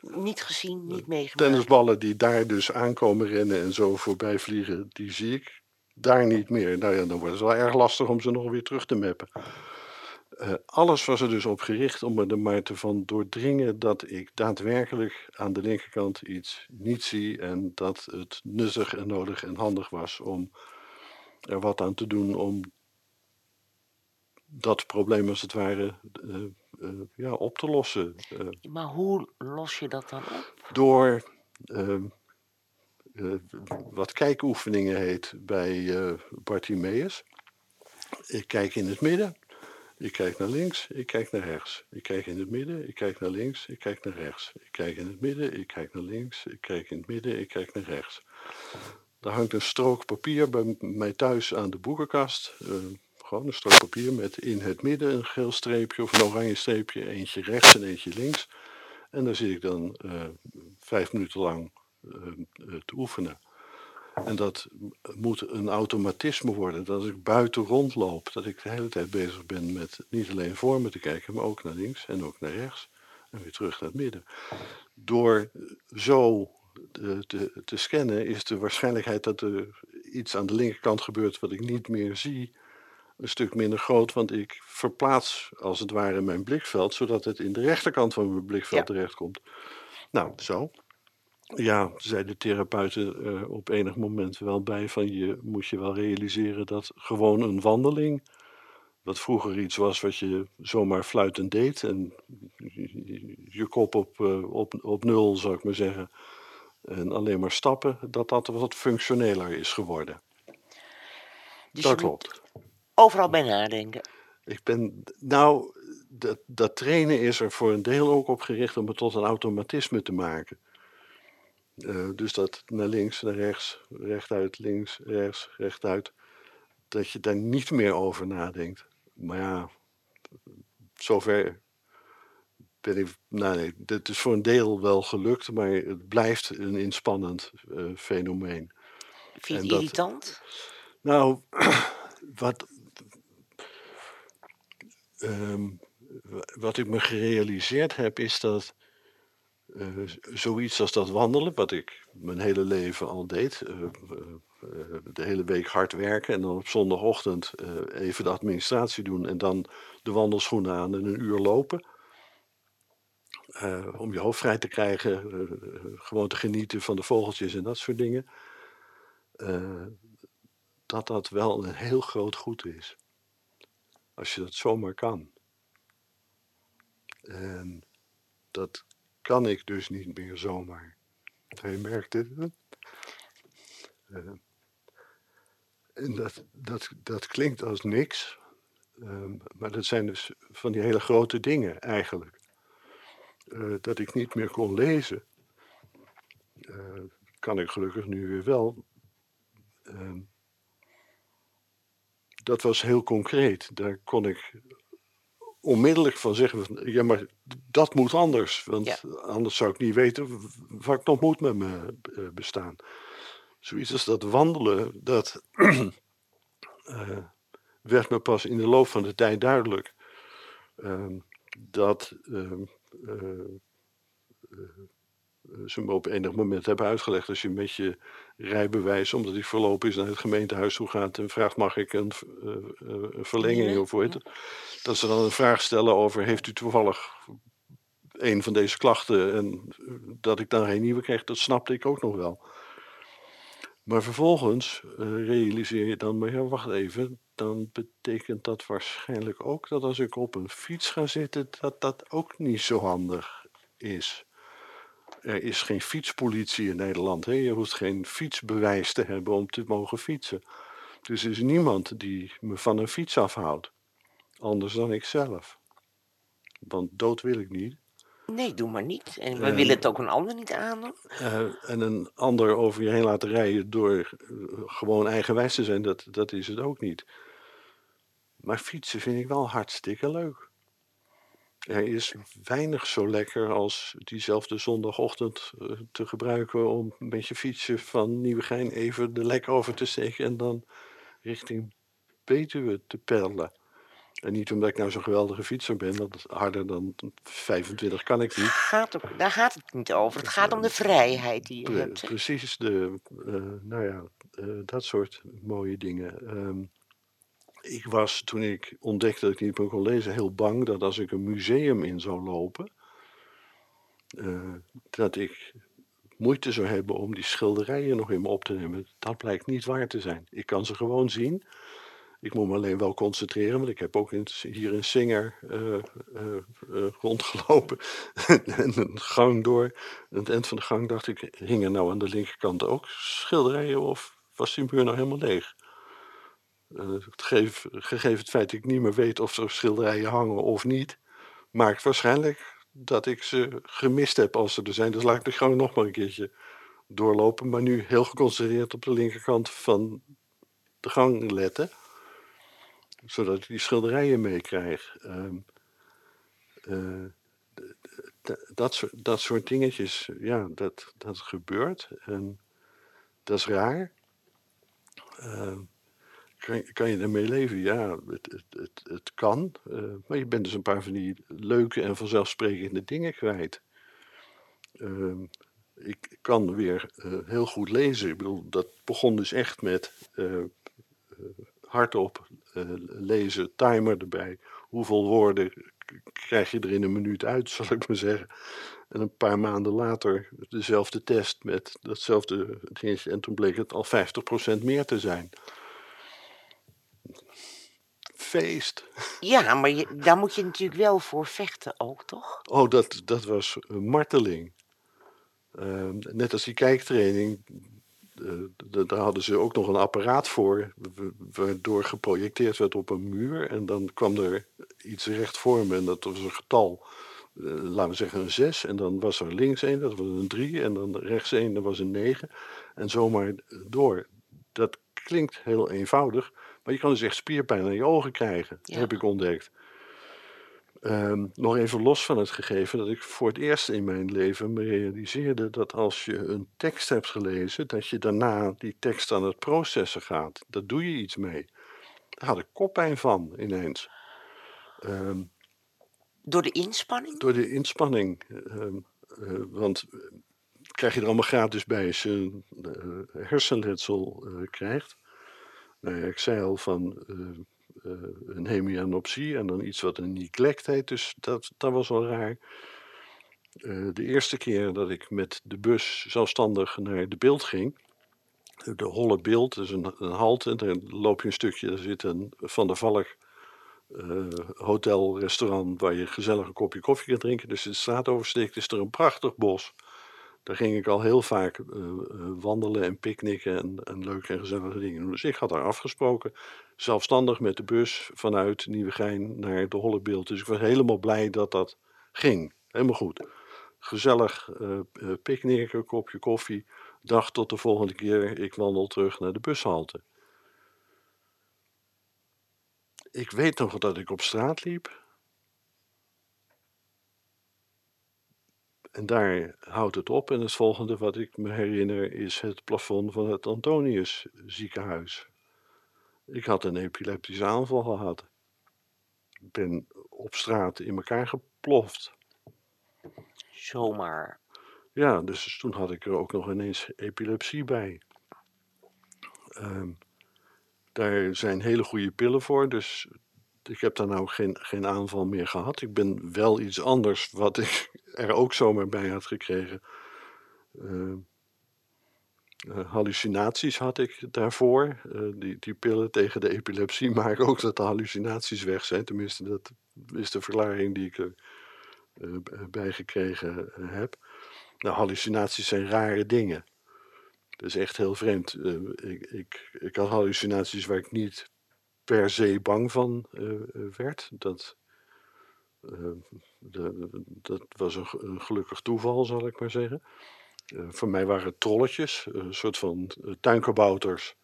[0.00, 1.38] Niet gezien, niet meegemaakt.
[1.50, 5.62] tennisballen die daar dus aankomen rennen en zo voorbij vliegen, die zie ik
[5.94, 6.78] daar niet meer.
[6.78, 9.28] Nou ja, dan wordt het wel erg lastig om ze nog weer terug te mappen.
[10.30, 14.10] Eh, alles was er dus op gericht om me er maar te van doordringen dat
[14.10, 19.56] ik daadwerkelijk aan de linkerkant iets niet zie en dat het nuttig en nodig en
[19.56, 20.50] handig was om
[21.40, 22.60] er wat aan te doen om
[24.50, 25.94] dat probleem als het ware
[26.28, 26.42] eh,
[26.80, 28.14] eh, ja, op te lossen.
[28.38, 30.54] Eh, Maar hoe los je dat dan op?
[30.72, 31.22] door
[31.64, 32.04] ehm,
[33.14, 33.34] eh,
[33.90, 35.94] wat kijkoefeningen heet bij
[36.30, 37.24] Bartimeus.
[38.26, 39.36] Ik kijk in het midden,
[39.98, 41.84] ik kijk naar links, ik kijk naar rechts.
[41.90, 44.52] Ik kijk in het midden, ik kijk naar links, ik kijk naar rechts.
[44.54, 47.48] Ik kijk in het midden, ik kijk naar links, ik kijk in het midden, ik
[47.48, 48.22] kijk naar rechts.
[49.20, 52.54] Er hangt een strook papier bij mij thuis aan de boekenkast.
[52.58, 52.68] eh,
[53.30, 57.08] gewoon een strook papier met in het midden een geel streepje of een oranje streepje.
[57.08, 58.48] Eentje rechts en eentje links.
[59.10, 60.24] En daar zit ik dan eh,
[60.80, 61.72] vijf minuten lang
[62.02, 62.10] eh,
[62.52, 63.38] eh, te oefenen.
[64.24, 64.66] En dat
[65.14, 66.84] moet een automatisme worden.
[66.84, 70.80] Dat ik buiten rondloop, dat ik de hele tijd bezig ben met niet alleen voor
[70.80, 72.88] me te kijken, maar ook naar links en ook naar rechts.
[73.30, 74.24] En weer terug naar het midden.
[74.94, 75.50] Door
[75.96, 76.50] zo
[76.92, 79.80] eh, te, te scannen is de waarschijnlijkheid dat er
[80.12, 82.52] iets aan de linkerkant gebeurt wat ik niet meer zie,
[83.20, 84.12] een stuk minder groot.
[84.12, 88.44] Want ik verplaats als het ware mijn blikveld, zodat het in de rechterkant van mijn
[88.44, 88.94] blikveld Ja.
[88.94, 89.40] terechtkomt.
[90.10, 90.70] Nou, zo.
[91.54, 95.94] Ja, zei de therapeuten er op enig moment wel bij van je moet je wel
[95.94, 98.22] realiseren dat gewoon een wandeling,
[99.02, 102.14] wat vroeger iets was wat je zomaar fluitend deed en
[103.48, 106.10] je kop op, eh, op, op nul zou ik maar zeggen,
[106.84, 110.20] en alleen maar stappen, dat dat wat functioneler is geworden.
[111.72, 112.39] Dus dat klopt.
[113.00, 114.00] Overal bij nadenken.
[114.44, 115.72] Ik ben, nou,
[116.08, 119.24] dat, dat trainen is er voor een deel ook op gericht om het tot een
[119.24, 120.58] automatisme te maken.
[121.76, 126.12] Eh, dus dat naar links, naar rechts, rechtuit, links, rechts, rechtuit.
[126.88, 128.84] Dat je daar niet meer over nadenkt.
[129.12, 129.70] Maar ja,
[130.94, 131.60] zover
[132.80, 133.08] ben ik.
[133.28, 137.84] Nou nee, dit is voor een deel wel gelukt, maar het blijft een inspannend eh,
[137.96, 138.70] fenomeen.
[139.38, 140.40] Vind je dat- irritant?
[141.00, 141.40] Nou,
[142.34, 142.66] wat,
[145.20, 145.68] ehm,
[146.22, 148.74] wa- wat ik me gerealiseerd heb, is dat
[149.74, 149.86] eh,
[150.32, 153.90] zoiets als dat wandelen, wat ik mijn hele leven al deed, eh, eh,
[155.12, 157.52] de hele week hard werken en dan op zondagochtend
[157.92, 159.64] even de administratie doen en dan
[160.02, 161.86] de wandelschoenen aan en een uur lopen.
[163.98, 165.22] om je hoofd vrij te krijgen,
[165.94, 168.26] gewoon te genieten van de vogeltjes en dat soort dingen.
[170.86, 172.96] dat dat wel een heel groot goed is.
[174.20, 175.30] Als je dat zomaar kan.
[177.22, 177.82] En
[178.50, 178.84] dat
[179.22, 180.96] kan ik dus niet meer zomaar.
[181.48, 182.24] Hij merkt hè?
[184.04, 184.32] Eh,
[185.94, 188.38] en dat, dat, dat klinkt als niks.
[189.00, 192.40] ehm, maar dat zijn dus van die hele grote dingen eigenlijk.
[193.46, 195.24] Eh, dat ik niet meer kon lezen.
[196.60, 197.02] eh,
[197.38, 198.84] kan ik gelukkig nu weer wel.
[199.82, 200.20] Ehm,
[202.50, 203.76] dat was heel concreet.
[203.76, 204.52] Daar kon ik
[205.60, 207.26] onmiddellijk van zeggen: van, ja, maar
[207.70, 208.64] dat moet anders.
[208.64, 209.08] Want Ja.
[209.10, 212.76] anders zou ik niet weten w- waar ik nog moet met mijn eh, bestaan.
[213.58, 215.42] Zoiets als dat wandelen, dat
[216.84, 217.18] eh,
[217.82, 219.94] werd me pas in de loop van de tijd duidelijk.
[220.76, 221.18] Ehm,
[221.58, 222.62] dat ehm,
[223.06, 223.44] eh,
[224.50, 224.58] eh,
[225.66, 227.28] ze me op enig moment hebben uitgelegd.
[227.28, 227.98] Als je met je
[228.36, 232.12] rijbewijs, omdat die verlopen is, naar het gemeentehuis toe gaat en vraagt: mag ik een,
[232.42, 232.62] eh, eh,
[233.10, 234.18] een verlenging of hoe heet Ja.
[234.24, 234.32] het?
[234.82, 236.98] Dat ze dan een vraag stellen over: heeft u toevallig
[238.12, 241.86] een van deze klachten en eh, dat ik dan geen nieuwe kreeg, dat snapte ik
[241.86, 242.42] ook nog wel.
[243.82, 249.82] Maar vervolgens realiseer je dan, maar ja, wacht even, dan betekent dat waarschijnlijk ook dat
[249.82, 253.46] als ik op een fiets ga zitten, dat dat ook niet zo handig
[253.76, 254.24] is.
[255.20, 257.24] Er is geen fietspolitie in Nederland.
[257.24, 257.32] Hè?
[257.32, 260.42] Je hoeft geen fietsbewijs te hebben om te mogen fietsen.
[261.02, 263.72] Dus er is niemand die me van een fiets afhoudt.
[264.38, 265.58] Anders dan ik zelf.
[266.60, 267.76] Want dood wil ik niet.
[268.26, 269.16] Nee, doe maar niet.
[269.18, 270.94] En we willen het ook een ander niet aandoen.
[271.08, 275.82] Eh, en een ander over je heen laten rijden door eh, gewoon eigenwijs te zijn,
[275.82, 277.06] dat, dat is het ook niet.
[278.36, 280.49] Maar fietsen vind ik wel hartstikke leuk.
[281.60, 287.78] Er is weinig zo lekker als diezelfde zondagochtend eh, te gebruiken om met je fietsje
[287.78, 290.64] van Nieuwegein even de lek over te steken en dan
[291.22, 291.74] richting
[292.24, 293.52] Betuwe te peddelen.
[294.22, 298.36] En niet omdat ik nou zo'n geweldige fietser ben, want harder dan 25 kan ik
[298.36, 298.46] niet.
[298.46, 300.20] Gaat daar gaat het niet over.
[300.20, 302.04] Het gaat om de vrijheid die je Pre- hebt.
[302.04, 306.28] precies de, eh, nou ja, eh, dat soort mooie dingen.
[306.28, 306.62] Ehm,
[307.60, 310.98] ik was toen ik ontdekte dat ik niet meer kon lezen heel bang dat als
[310.98, 312.70] ik een museum in zou lopen,
[314.18, 314.54] eh,
[314.90, 315.54] dat ik
[316.16, 318.86] moeite zou hebben om die schilderijen nog in me op te nemen.
[318.98, 320.26] Dat blijkt niet waar te zijn.
[320.30, 321.42] Ik kan ze gewoon zien.
[322.20, 324.10] Ik moet me alleen wel concentreren, want ik heb ook
[324.42, 325.82] hier in Singer eh, eh,
[327.00, 327.78] rondgelopen.
[328.56, 329.78] en een gang door.
[330.10, 333.80] Aan het eind van de gang dacht ik, hingen nou aan de linkerkant ook schilderijen
[333.80, 335.54] of was die muur nou helemaal leeg?
[336.76, 336.94] Eh,
[337.70, 340.98] gegeven het feit dat ik niet meer weet of er schilderijen hangen of niet,
[341.50, 344.92] maakt waarschijnlijk dat ik ze gemist heb als ze er zijn.
[344.92, 346.30] Dus laat ik de gang nog maar een keertje
[346.86, 350.02] doorlopen, maar nu heel geconcentreerd op de linkerkant van
[350.80, 351.70] de gang letten,
[353.04, 354.96] zodat ik die schilderijen meekrijg.
[358.22, 361.90] D- dat, dat soort dingetjes, ja, dat, dat gebeurt.
[362.04, 362.40] En
[363.22, 363.92] dat is raar.
[365.16, 365.58] Ehm,
[366.40, 367.58] kan, kan je ermee leven?
[367.58, 369.52] Ja, het, het, het, kan.
[369.70, 373.62] eh, maar je bent dus een paar van die leuke en vanzelfsprekende dingen kwijt.
[374.72, 375.22] Ehm,
[375.74, 378.08] ik kan weer eh, heel goed lezen.
[378.08, 380.42] Ik bedoel, dat begon dus echt met eh,
[381.60, 382.28] hardop
[382.86, 384.38] lezen, timer erbij.
[384.60, 385.52] Hoeveel woorden
[386.12, 388.28] krijg je er in een minuut uit, zal ik maar zeggen.
[388.88, 393.10] En een paar maanden later dezelfde test met datzelfde dingetje.
[393.10, 393.86] En toen bleek het al
[394.58, 395.30] 50% meer te zijn.
[398.20, 398.84] Feest.
[399.20, 402.40] Ja, maar je, daar moet je natuurlijk wel voor vechten ook, toch?
[402.50, 404.52] Oh, dat, dat was een marteling.
[405.52, 407.44] Ehm, net als die kijktraining,
[408.14, 413.08] eh, daar hadden ze ook nog een apparaat voor, wa- waardoor geprojecteerd werd op een
[413.08, 413.50] muur.
[413.50, 414.46] En dan kwam er
[414.84, 416.86] iets recht voor me en dat was een getal,
[417.34, 418.64] eh, laten we zeggen een 6.
[418.64, 420.62] En dan was er links een, dat was een 3.
[420.62, 422.30] En dan rechts een, dat was een 9.
[422.74, 423.32] En zomaar
[423.66, 424.06] door.
[424.52, 426.32] Dat klinkt heel eenvoudig,
[426.70, 428.78] maar je kan dus echt spierpijn aan je ogen krijgen, Ja.
[428.78, 429.50] heb ik ontdekt.
[430.80, 434.52] Ehm, nog even los van het gegeven dat ik voor het eerst in mijn leven
[434.52, 439.24] me realiseerde dat als je een tekst hebt gelezen, dat je daarna die tekst aan
[439.24, 440.44] het processen gaat.
[440.48, 441.44] Daar doe je iets mee.
[442.08, 443.90] Daar had ik koppijn van ineens.
[444.78, 445.22] Ehm,
[446.22, 447.18] Door de inspanning?
[447.18, 448.22] door de inspanning.
[448.28, 448.66] eh,
[449.48, 449.98] want eh,
[450.70, 452.44] krijg je er allemaal gratis bij als je een
[453.14, 454.96] eh, hersenletsel krijgt.
[455.80, 457.16] Nou ja, ik zei al van eh,
[457.82, 462.06] eh, een hemianopsie en dan iets wat een neglect heet, dus dat, dat was wel
[462.06, 462.36] raar.
[463.52, 467.78] Eh, de eerste keer dat ik met de bus zelfstandig naar de beeld ging,
[468.76, 472.32] de holle beeld, dus een, een halte, daar loop je een stukje, daar zit een
[472.38, 473.16] Van der Valk
[473.96, 477.48] eh, hotel, restaurant waar je gezellig een kopje koffie kan drinken.
[477.48, 479.74] Dus de straat oversteekt is er een prachtig bos.
[480.42, 481.96] Daar ging ik al heel vaak eh, eh,
[482.40, 485.10] wandelen en picknicken en, leuke en gezellige dingen doen.
[485.10, 486.32] Dus ik had daar afgesproken,
[486.76, 490.28] zelfstandig met de bus vanuit Nieuwegein naar de Hollebeeld.
[490.28, 491.78] Dus ik was helemaal blij dat dat
[492.12, 492.52] ging.
[492.68, 493.26] Helemaal goed.
[493.78, 494.80] Gezellig eh,
[495.22, 496.66] picknicken, kopje koffie.
[497.02, 498.38] Dag tot de volgende keer.
[498.38, 500.00] Ik wandel terug naar de bushalte.
[503.10, 505.00] Ik weet nog dat ik op straat liep.
[508.90, 510.30] En daar houdt het op.
[510.30, 515.28] En het volgende wat ik me herinner is het plafond van het Antonius ziekenhuis.
[516.26, 518.26] Ik had een epileptische aanval gehad.
[519.30, 522.12] Ik ben op straat in elkaar geploft.
[523.52, 524.40] Zomaar.
[524.92, 528.00] Ja, dus toen had ik er ook nog ineens epilepsie bij.
[529.48, 529.90] Ehm,
[530.92, 533.08] daar zijn hele goede pillen voor, dus
[533.70, 535.82] ik heb daar nou geen, geen aanval meer gehad.
[535.82, 539.82] Ik ben wel iets anders wat ik er ook zomaar bij had gekregen.
[540.78, 541.12] Eh,
[542.68, 544.96] eh, hallucinaties had ik daarvoor.
[545.12, 549.04] Eh, die, die pillen tegen de epilepsie maken ook dat de hallucinaties weg zijn.
[549.04, 549.70] Tenminste, dat
[550.14, 551.32] is de verklaring die ik
[552.52, 554.16] erbij gekregen heb.
[554.78, 556.64] Nou, hallucinaties zijn rare dingen.
[557.50, 558.54] Dat is echt heel vreemd.
[558.94, 561.50] ik, ik, ik had hallucinaties waar ik niet
[562.04, 563.26] per se bang van
[563.96, 564.30] werd.
[564.32, 564.76] Dat,
[566.58, 570.02] de, dat was een, gelukkig toeval, zal ik maar zeggen.
[570.74, 574.36] Uh, voor mij waren trolletjes, een soort van tuinkabouters.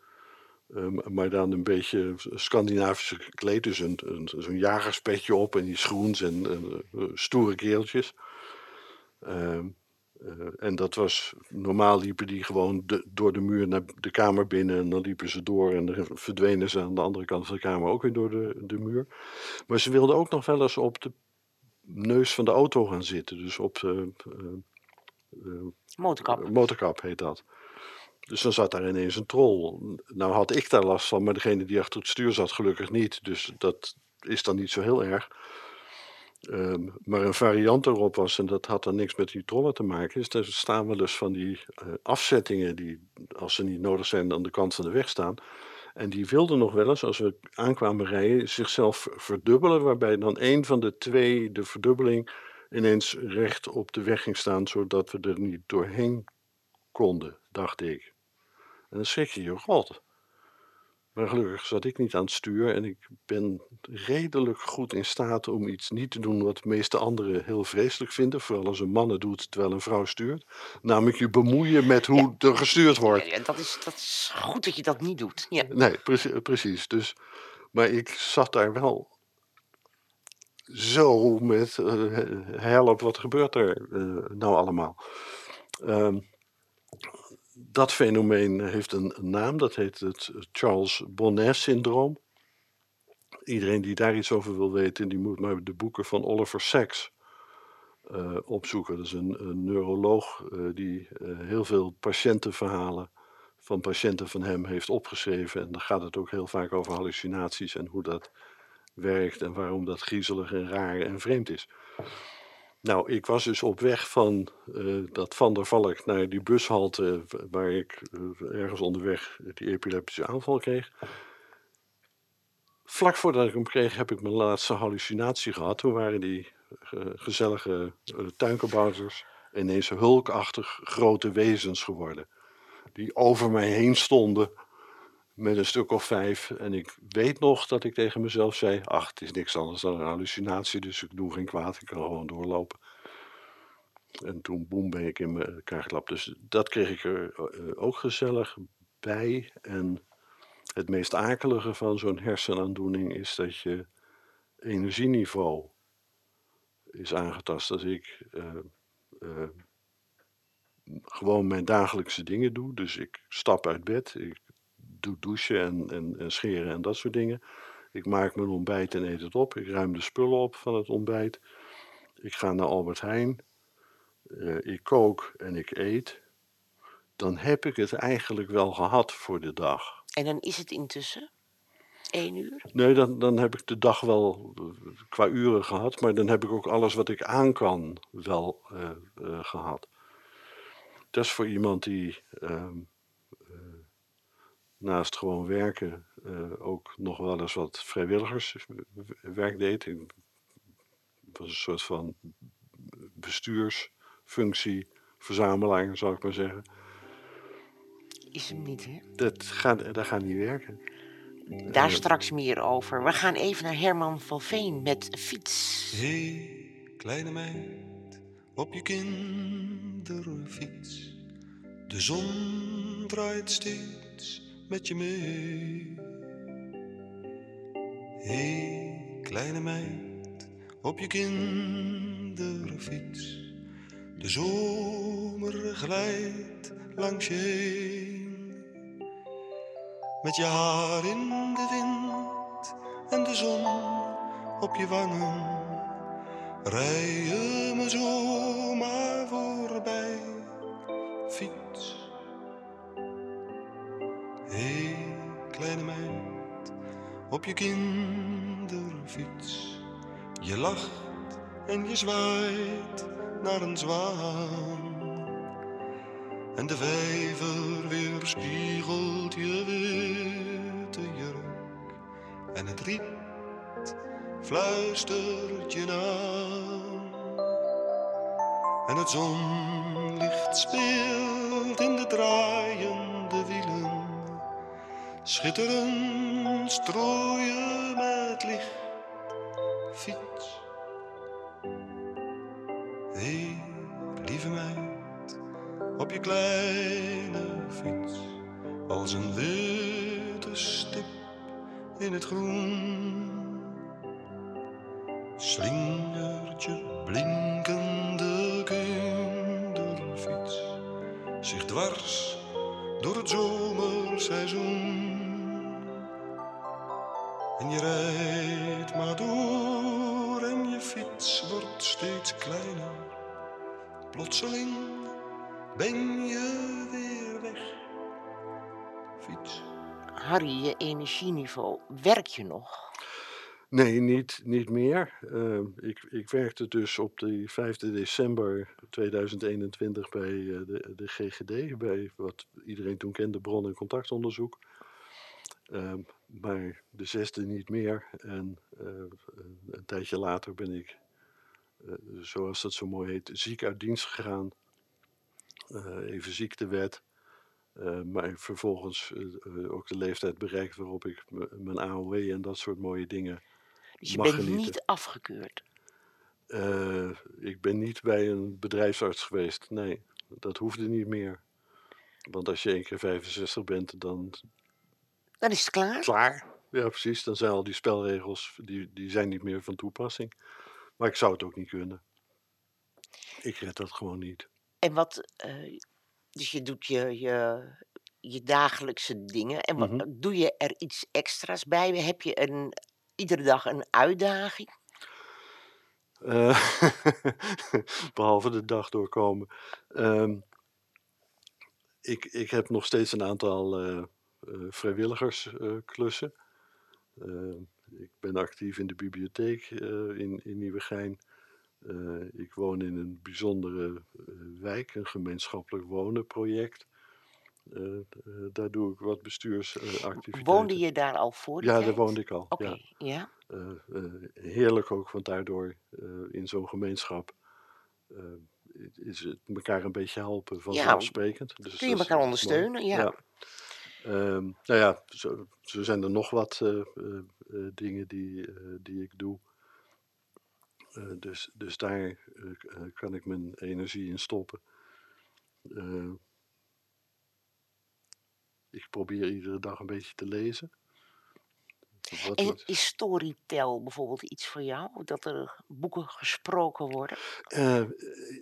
[1.04, 6.20] maar dan een beetje Scandinavisch gekleed, dus een, een, zo'n jagerspetje op en die schoens
[6.20, 6.46] en
[7.14, 8.14] stoere keeltjes.
[10.21, 14.47] Ehm, en dat was, normaal liepen die gewoon de, door de muur naar de kamer
[14.47, 17.55] binnen en dan liepen ze door en dan verdwenen ze aan de andere kant van
[17.55, 19.07] de kamer ook weer door de, de muur.
[19.67, 21.12] Maar ze wilden ook nog wel eens op de
[21.81, 24.12] neus van de auto gaan zitten, dus op de,
[25.97, 26.51] Motorkap.
[26.51, 27.45] motorkap heet dat.
[28.21, 29.79] Dus dan zat daar ineens een troll.
[30.07, 33.25] Nou had ik daar last van, maar degene die achter het stuur zat gelukkig niet.
[33.25, 35.29] Dus dat is dan niet zo heel erg.
[36.41, 39.82] Um, maar een variant erop was, en dat had dan niks met die trollen te
[39.82, 44.07] maken, is er staan wel eens van die uh, afzettingen die, als ze niet nodig
[44.07, 45.34] zijn, aan de kant van de weg staan.
[45.95, 50.64] En die wilden nog wel eens, als we aankwamen rijden, zichzelf verdubbelen, waarbij dan een
[50.64, 52.30] van de twee, de verdubbeling,
[52.70, 56.24] ineens recht op de weg ging staan, zodat we er niet doorheen
[56.93, 58.14] konden, dacht ik.
[58.91, 60.03] En dan schrik je je rot.
[61.17, 65.49] Maar gelukkig zat ik niet aan het stuur en ik ben redelijk goed in staat
[65.49, 68.41] om iets niet te doen wat de meeste anderen heel vreselijk vinden.
[68.41, 70.47] Vooral als een man het doet terwijl een vrouw stuurt.
[70.83, 73.27] Namelijk je bemoeien met hoe er gestuurd wordt.
[73.27, 75.47] Ja, dat, is, dat is goed dat je dat niet doet.
[75.49, 75.64] Ja.
[75.69, 76.89] Nee, precies, precies.
[76.89, 77.17] Dus,
[77.71, 79.09] maar ik zat daar wel
[80.64, 84.97] zo met uh, help, wat gebeurt er uh, nou allemaal?
[85.83, 86.27] Um,
[87.59, 92.18] dat fenomeen heeft een, naam, dat heet het Charles Bonnet-syndroom.
[93.44, 97.12] Iedereen die daar iets over wil weten, die moet maar de boeken van Oliver Sacks
[98.11, 98.96] uh, opzoeken.
[98.96, 103.11] Dat is een, neuroloog uh, die uh, heel veel patiëntenverhalen
[103.59, 105.61] van patiënten van hem heeft opgeschreven.
[105.61, 108.30] En dan gaat het ook heel vaak over hallucinaties en hoe dat
[108.94, 111.68] werkt en waarom dat griezelig en raar en vreemd is.
[112.87, 117.24] Nou, ik was dus op weg van uh, dat Van der Valk naar die bushalte
[117.51, 120.93] waar ik uh, ergens onderweg die epileptische aanval kreeg.
[122.84, 125.78] Vlak voordat ik hem kreeg heb ik mijn laatste hallucinatie gehad.
[125.78, 126.53] Toen waren die
[126.91, 127.93] uh, gezellige
[128.37, 129.24] tuinkabouters
[129.55, 132.28] ineens hulkachtig grote wezens geworden.
[132.93, 134.51] Die over mij heen stonden
[135.37, 136.51] met een stuk of vijf.
[136.51, 140.01] En ik weet nog dat ik tegen mezelf zei: Ach, het is niks anders dan
[140.01, 142.78] een hallucinatie, dus ik doe geen kwaad, ik kan gewoon doorlopen.
[144.24, 146.09] En toen boem ben ik in elkaar geklapt.
[146.09, 148.57] Dus dat kreeg ik er uh, ook gezellig
[149.01, 149.53] bij.
[149.62, 150.07] En
[150.74, 153.87] het meest akelige van zo'n hersenaandoening is dat je
[154.59, 155.68] energieniveau
[156.91, 157.70] is aangetast.
[157.70, 158.55] Als ik uh,
[159.18, 159.49] uh,
[161.03, 164.45] gewoon mijn dagelijkse dingen doe, dus ik stap uit bed, ik
[165.07, 167.42] doe douchen en, en, en, scheren en dat soort dingen.
[167.92, 169.57] Ik maak mijn ontbijt en eet het op.
[169.57, 171.40] Ik ruim de spullen op van het ontbijt.
[172.14, 173.38] Ik ga naar Albert Heijn.
[174.28, 176.20] Uh, ik kook en ik eet.
[177.16, 180.04] Dan heb ik het eigenlijk wel gehad voor de dag.
[180.14, 181.30] En dan is het intussen
[182.11, 182.62] één uur?
[182.72, 186.00] Nee, dan, dan heb ik de dag wel uh, qua uren gehad.
[186.00, 188.90] Maar dan heb ik ook alles wat ik aan kan wel uh,
[189.44, 189.88] gehad.
[191.11, 192.78] Dat is voor iemand die ehm,
[194.79, 199.87] naast gewoon werken uh, ook nog wel eens wat vrijwilligerswerk deed.
[199.87, 200.12] Ik
[201.33, 202.14] was een soort van
[203.14, 206.62] bestuursfunctie, verzamelaar zou ik maar zeggen.
[208.31, 208.99] Is hem niet, hè?
[209.14, 210.81] Dat gaat, dat gaat niet werken.
[211.70, 213.05] Daar uh, straks meer over.
[213.05, 215.93] We gaan even naar Herman van Veen met fiets.
[215.97, 216.51] hey,
[216.97, 218.20] kleine meid,
[218.55, 221.14] op je kinderfiets.
[221.89, 225.97] De zon draait steeds met je mee.
[228.19, 230.49] hey, kleine meid,
[230.83, 233.45] op je kinderfiets.
[234.19, 238.55] De zomer glijdt langs je heen.
[240.23, 242.75] Met je haar in de wind
[243.11, 243.67] en de zon
[244.61, 245.64] op je wangen.
[246.64, 249.55] Rij je me zomaar voorbij,
[257.31, 259.81] op je kinderfiets.
[260.41, 260.91] Je lacht
[261.66, 263.07] en je zwaait
[263.43, 264.95] naar een zwaan.
[266.57, 271.45] En de vijver weer spiegelt je witte jurk.
[272.55, 273.03] En het riet
[274.43, 277.14] fluistert je aan.
[278.87, 283.05] En het zonlicht speelt in de wielen.
[285.29, 288.70] Schitterend strooien met licht.
[289.95, 290.61] Fiets.
[293.12, 293.62] Hé,
[294.27, 295.39] lieve meid,
[295.99, 298.18] op je kleine fiets.
[298.89, 301.05] Als een witte stip
[301.99, 303.31] in het groen.
[305.37, 306.05] Slingert
[331.17, 332.91] energieniveau, werk je nog?
[333.69, 335.19] Nee, niet, niet meer.
[335.21, 341.79] Ehm, ik, ik werkte dus op de 5 december 2021 bij eh, de, de GGD,
[341.79, 344.59] bij wat iedereen toen kende, bron- en contactonderzoek.
[345.67, 348.07] Ehm, maar de zesde niet meer.
[348.19, 348.87] En eh,
[349.71, 350.97] een tijdje later ben ik,
[351.87, 354.51] eh, zoals dat zo mooi heet, ziek uit dienst gegaan.
[356.07, 357.03] Even ziektewet.
[357.79, 362.79] Eh, maar vervolgens eh, ook de leeftijd bereikt waarop ik mijn AOW en dat soort
[362.79, 363.43] mooie dingen
[364.01, 364.64] Dus je mag bent genieten.
[364.64, 365.62] niet afgekeurd.
[367.41, 369.66] Ik ben niet bij een bedrijfsarts geweest.
[369.70, 371.41] Nee, dat hoefde niet meer.
[372.31, 374.33] Want als je één keer 65 bent, dan
[375.39, 376.01] Dan is het klaar.
[376.01, 376.47] klaar.
[376.70, 377.22] Ja, precies.
[377.24, 380.33] Dan zijn al die spelregels, die, die zijn niet meer van toepassing.
[380.97, 382.03] Maar ik zou het ook niet kunnen.
[383.43, 384.49] Ik red dat gewoon niet.
[384.79, 385.33] En wat,
[386.37, 387.68] dus je doet je, je,
[388.20, 389.61] je dagelijkse dingen.
[389.61, 390.05] En wat, Mhm.
[390.09, 391.97] doe je er iets extra's bij?
[392.01, 392.72] Heb je een,
[393.14, 394.68] iedere dag een uitdaging?
[396.20, 396.59] Eh,
[398.14, 399.47] behalve de dag doorkomen.
[399.89, 400.39] Ehm,
[402.01, 403.97] ik, ik heb nog steeds een aantal eh,
[404.41, 406.34] eh, vrijwilligersklussen.
[407.20, 407.61] Ehm,
[407.91, 411.18] ik ben actief in de bibliotheek in, in Nieuwegein.
[411.89, 414.24] Eh, ik woon in een bijzondere eh,
[414.61, 416.87] wijk, een gemeenschappelijk wonen project.
[417.72, 417.82] Eh,
[418.53, 420.45] daar doe ik wat bestuursactiviteiten.
[420.45, 422.47] Woonde je daar al voor Ja, daar woonde ik al.
[422.49, 423.30] Oké, Ja.
[423.49, 423.80] ja.
[424.34, 425.76] Heerlijk ook, want daardoor
[426.30, 427.34] in zo'n gemeenschap
[428.95, 431.57] is het elkaar een beetje helpen vanzelfsprekend.
[431.57, 432.84] Dus Kun je elkaar ondersteunen?
[432.84, 433.14] Ja.
[434.03, 436.62] Ehm, nou ja, zo, zo zijn er nog wat
[437.74, 438.49] dingen die,
[438.80, 439.39] die ik doe.
[440.97, 444.61] Eh, dus, dus daar eh, eh, kan ik mijn energie in stoppen.
[448.70, 450.70] Ik probeer iedere dag een beetje te lezen.
[452.26, 455.05] Wat, En is bijvoorbeeld iets voor jou?
[455.05, 457.18] Dat er boeken gesproken worden?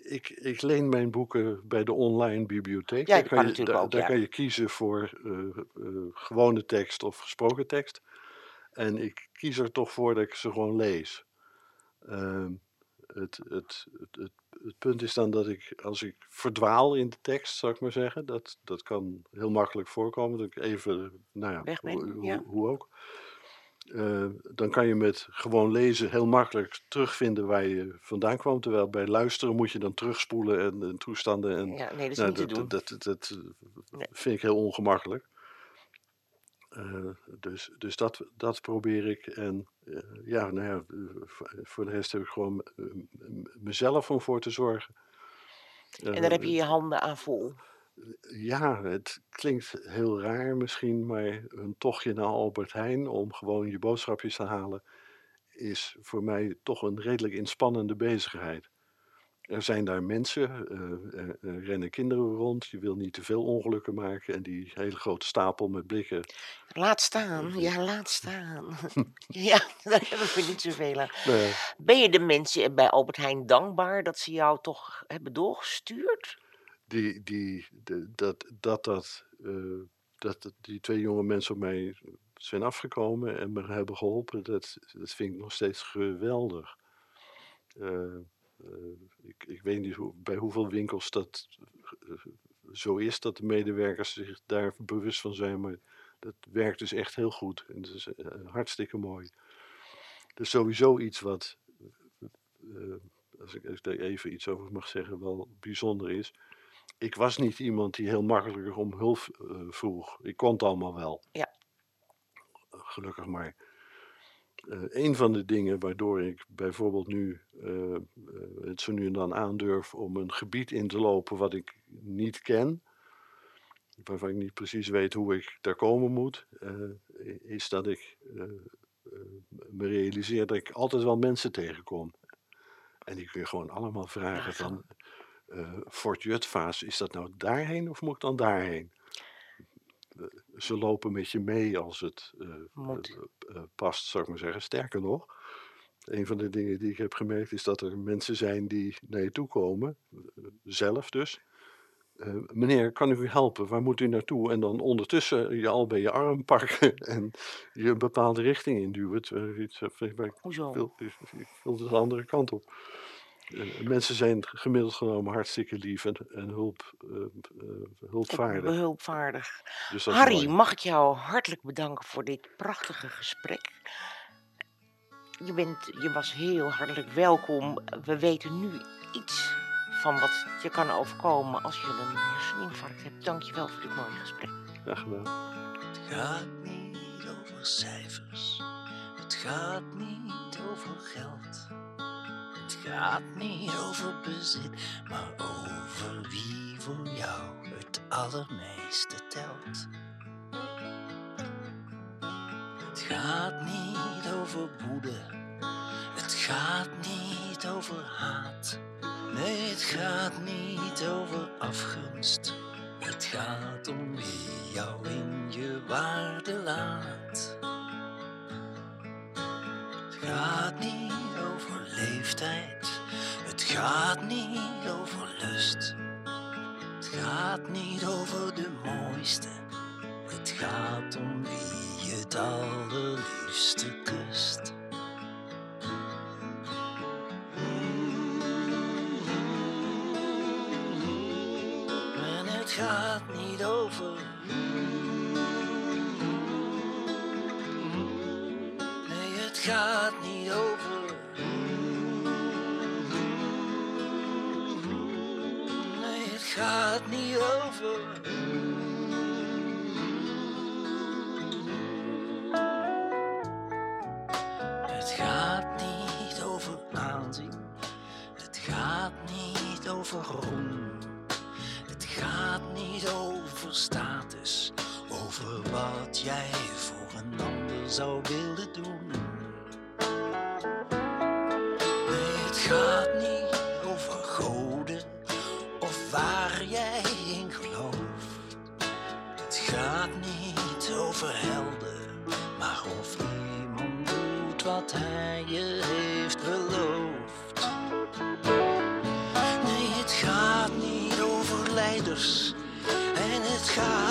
[0.02, 3.06] Ik, ik leen mijn boeken bij de online bibliotheek.
[3.06, 4.06] Ja, daar kan je, daar, ook, daar ja.
[4.06, 5.10] kan je kiezen voor
[6.14, 8.02] gewone tekst of gesproken tekst.
[8.72, 11.24] En ik kies er toch voor dat ik ze gewoon lees.
[12.08, 12.52] Ehm,
[13.06, 17.72] het, het, het, punt is dan dat ik, als ik verdwaal in de tekst, zou
[17.72, 21.80] ik maar zeggen, dat, dat kan heel makkelijk voorkomen, dat ik even, nou ja, Weg
[21.80, 22.88] ben, hoe, ook.
[23.84, 28.60] Eh, dan kan je met gewoon lezen heel makkelijk terugvinden waar je vandaan kwam.
[28.60, 31.56] Terwijl bij luisteren moet je dan terugspoelen en, en toestanden.
[31.56, 32.68] En, Ja, nee, dat is nou, niet te doen.
[32.68, 33.38] dat, dat, dat, dat,
[33.90, 34.06] Nee.
[34.10, 35.28] vind ik heel ongemakkelijk.
[36.74, 37.10] Eh,
[37.40, 39.26] dus dus dat, dat probeer ik.
[39.26, 40.84] En eh, ja, nou ja,
[41.62, 42.84] voor- de rest heb ik gewoon eh,
[43.58, 44.94] mezelf om voor te zorgen.
[46.02, 47.52] En daar heb je je handen aan vol.
[48.20, 53.78] ja, het klinkt heel raar misschien, maar een tochtje naar Albert Heijn om gewoon je
[53.78, 54.82] boodschapjes te halen,
[55.48, 58.70] is voor mij toch een redelijk inspannende bezigheid.
[59.44, 63.44] Er zijn daar mensen, eh, er, er rennen kinderen rond, je wil niet te veel
[63.44, 66.24] ongelukken maken en die hele grote stapel met blikken.
[66.68, 68.76] Laat staan, ja, laat staan.
[69.50, 71.08] ja, daar hebben we niet zoveel aan.
[71.24, 76.42] eh, Ben je de mensen bij Albert Heijn dankbaar dat ze jou toch hebben doorgestuurd?
[76.86, 79.80] die, die, de- dat, dat, dat, eh,
[80.18, 81.96] dat die twee jonge mensen op mij
[82.34, 86.76] zijn afgekomen en me hebben geholpen, dat, dat vind ik nog steeds geweldig.
[87.80, 88.18] Eh, eh,
[89.22, 91.48] ik, ik weet niet hoe, bij hoeveel winkels dat
[92.08, 92.26] eh,
[92.72, 95.78] zo is, dat de medewerkers zich daar bewust van zijn, maar
[96.18, 97.64] dat werkt dus echt heel goed.
[97.68, 99.30] En dat is eh, hartstikke mooi.
[100.34, 101.56] Dus sowieso iets wat,
[102.20, 102.94] eh,
[103.40, 106.34] als, ik, daar even iets over mag zeggen, wel bijzonder is.
[106.98, 110.18] Ik was niet iemand die heel makkelijk om hulp eh, vroeg.
[110.22, 111.22] Ik kon het allemaal wel.
[111.32, 111.54] Ja.
[112.70, 113.56] Gelukkig maar.
[114.68, 118.00] Eh, een van de dingen waardoor ik bijvoorbeeld nu eh, eh,
[118.62, 122.42] het zo nu en dan aandurf om een gebied in te lopen wat ik niet
[122.42, 122.82] ken,
[124.04, 126.46] waarvan ik niet precies weet hoe ik daar komen moet,
[127.42, 128.16] is dat ik
[129.48, 132.12] me realiseer dat ik altijd wel mensen tegenkom.
[133.04, 134.84] En die kun je gewoon allemaal vragen van,
[135.88, 138.92] Fort Jutvaas, is dat nou daarheen of moet ik dan daarheen?
[140.18, 140.24] Eh,
[140.56, 142.48] Ze lopen met je mee als het eh,
[143.56, 144.62] eh, past, zou ik maar zeggen.
[144.62, 145.26] Sterker nog,
[146.04, 149.22] een van de dingen die ik heb gemerkt is dat er mensen zijn die naar
[149.22, 149.96] je toe komen,
[150.64, 151.40] zelf dus.
[152.52, 153.66] Meneer, kan ik u helpen?
[153.66, 154.52] Waar moet u naartoe?
[154.52, 157.30] En dan ondertussen je al bij je arm pakken en
[157.72, 159.22] je een bepaalde richting induwen.
[159.22, 159.96] terwijl je iets, ik
[160.74, 160.94] wil,
[161.36, 162.72] ik wil de andere kant op.
[163.54, 168.62] Eh, mensen zijn gemiddeld genomen hartstikke lief en, en hulp, eh, eh, hulpvaardig.
[168.62, 169.62] Behulpvaardig.
[169.90, 170.48] Dus Harry, mooi.
[170.48, 173.72] mag ik jou hartelijk bedanken voor dit prachtige gesprek.
[175.44, 177.78] Je, bent, je was heel hartelijk welkom.
[178.04, 178.70] We weten nu
[179.12, 179.54] iets
[180.02, 183.24] van wat je kan overkomen als je een herseninfarct hebt.
[183.24, 184.50] Dank je wel voor dit mooie gesprek.
[184.82, 185.52] Graag gedaan.
[185.78, 188.62] Het gaat niet over cijfers.
[189.16, 191.68] Het gaat niet over geld.
[192.74, 194.70] Het gaat niet over bezit,
[195.08, 199.88] maar over wie voor jou het allermeeste telt.
[202.88, 205.20] Het gaat niet over woede.
[206.14, 208.78] Het gaat niet over haat.
[209.34, 212.54] Nee, het gaat niet over afgunst.
[212.98, 217.58] Het gaat om wie jou in je waarde laat.
[220.24, 221.12] Het gaat niet
[221.54, 223.00] over leeftijd.
[223.44, 225.94] Het gaat niet over lust.
[226.96, 229.48] Het gaat niet over de mooiste.
[230.26, 234.74] Het gaat om wie je het allerliefste kust.
[242.16, 244.18] En het gaat niet over.
[249.64, 251.16] Gaat niet over.
[256.00, 258.00] Nee, het gaat niet over.
[264.86, 267.52] Het gaat niet over aanzien.
[268.34, 270.92] Het gaat niet over roem.
[271.86, 274.72] Het gaat niet over status,
[275.08, 279.33] over wat jij voor een ander zou willen doen.
[291.24, 297.68] Niet over helden, maar of iemand doet wat hij je heeft beloofd.
[299.64, 302.54] Nee, het gaat niet over leiders
[303.14, 304.03] en het gaat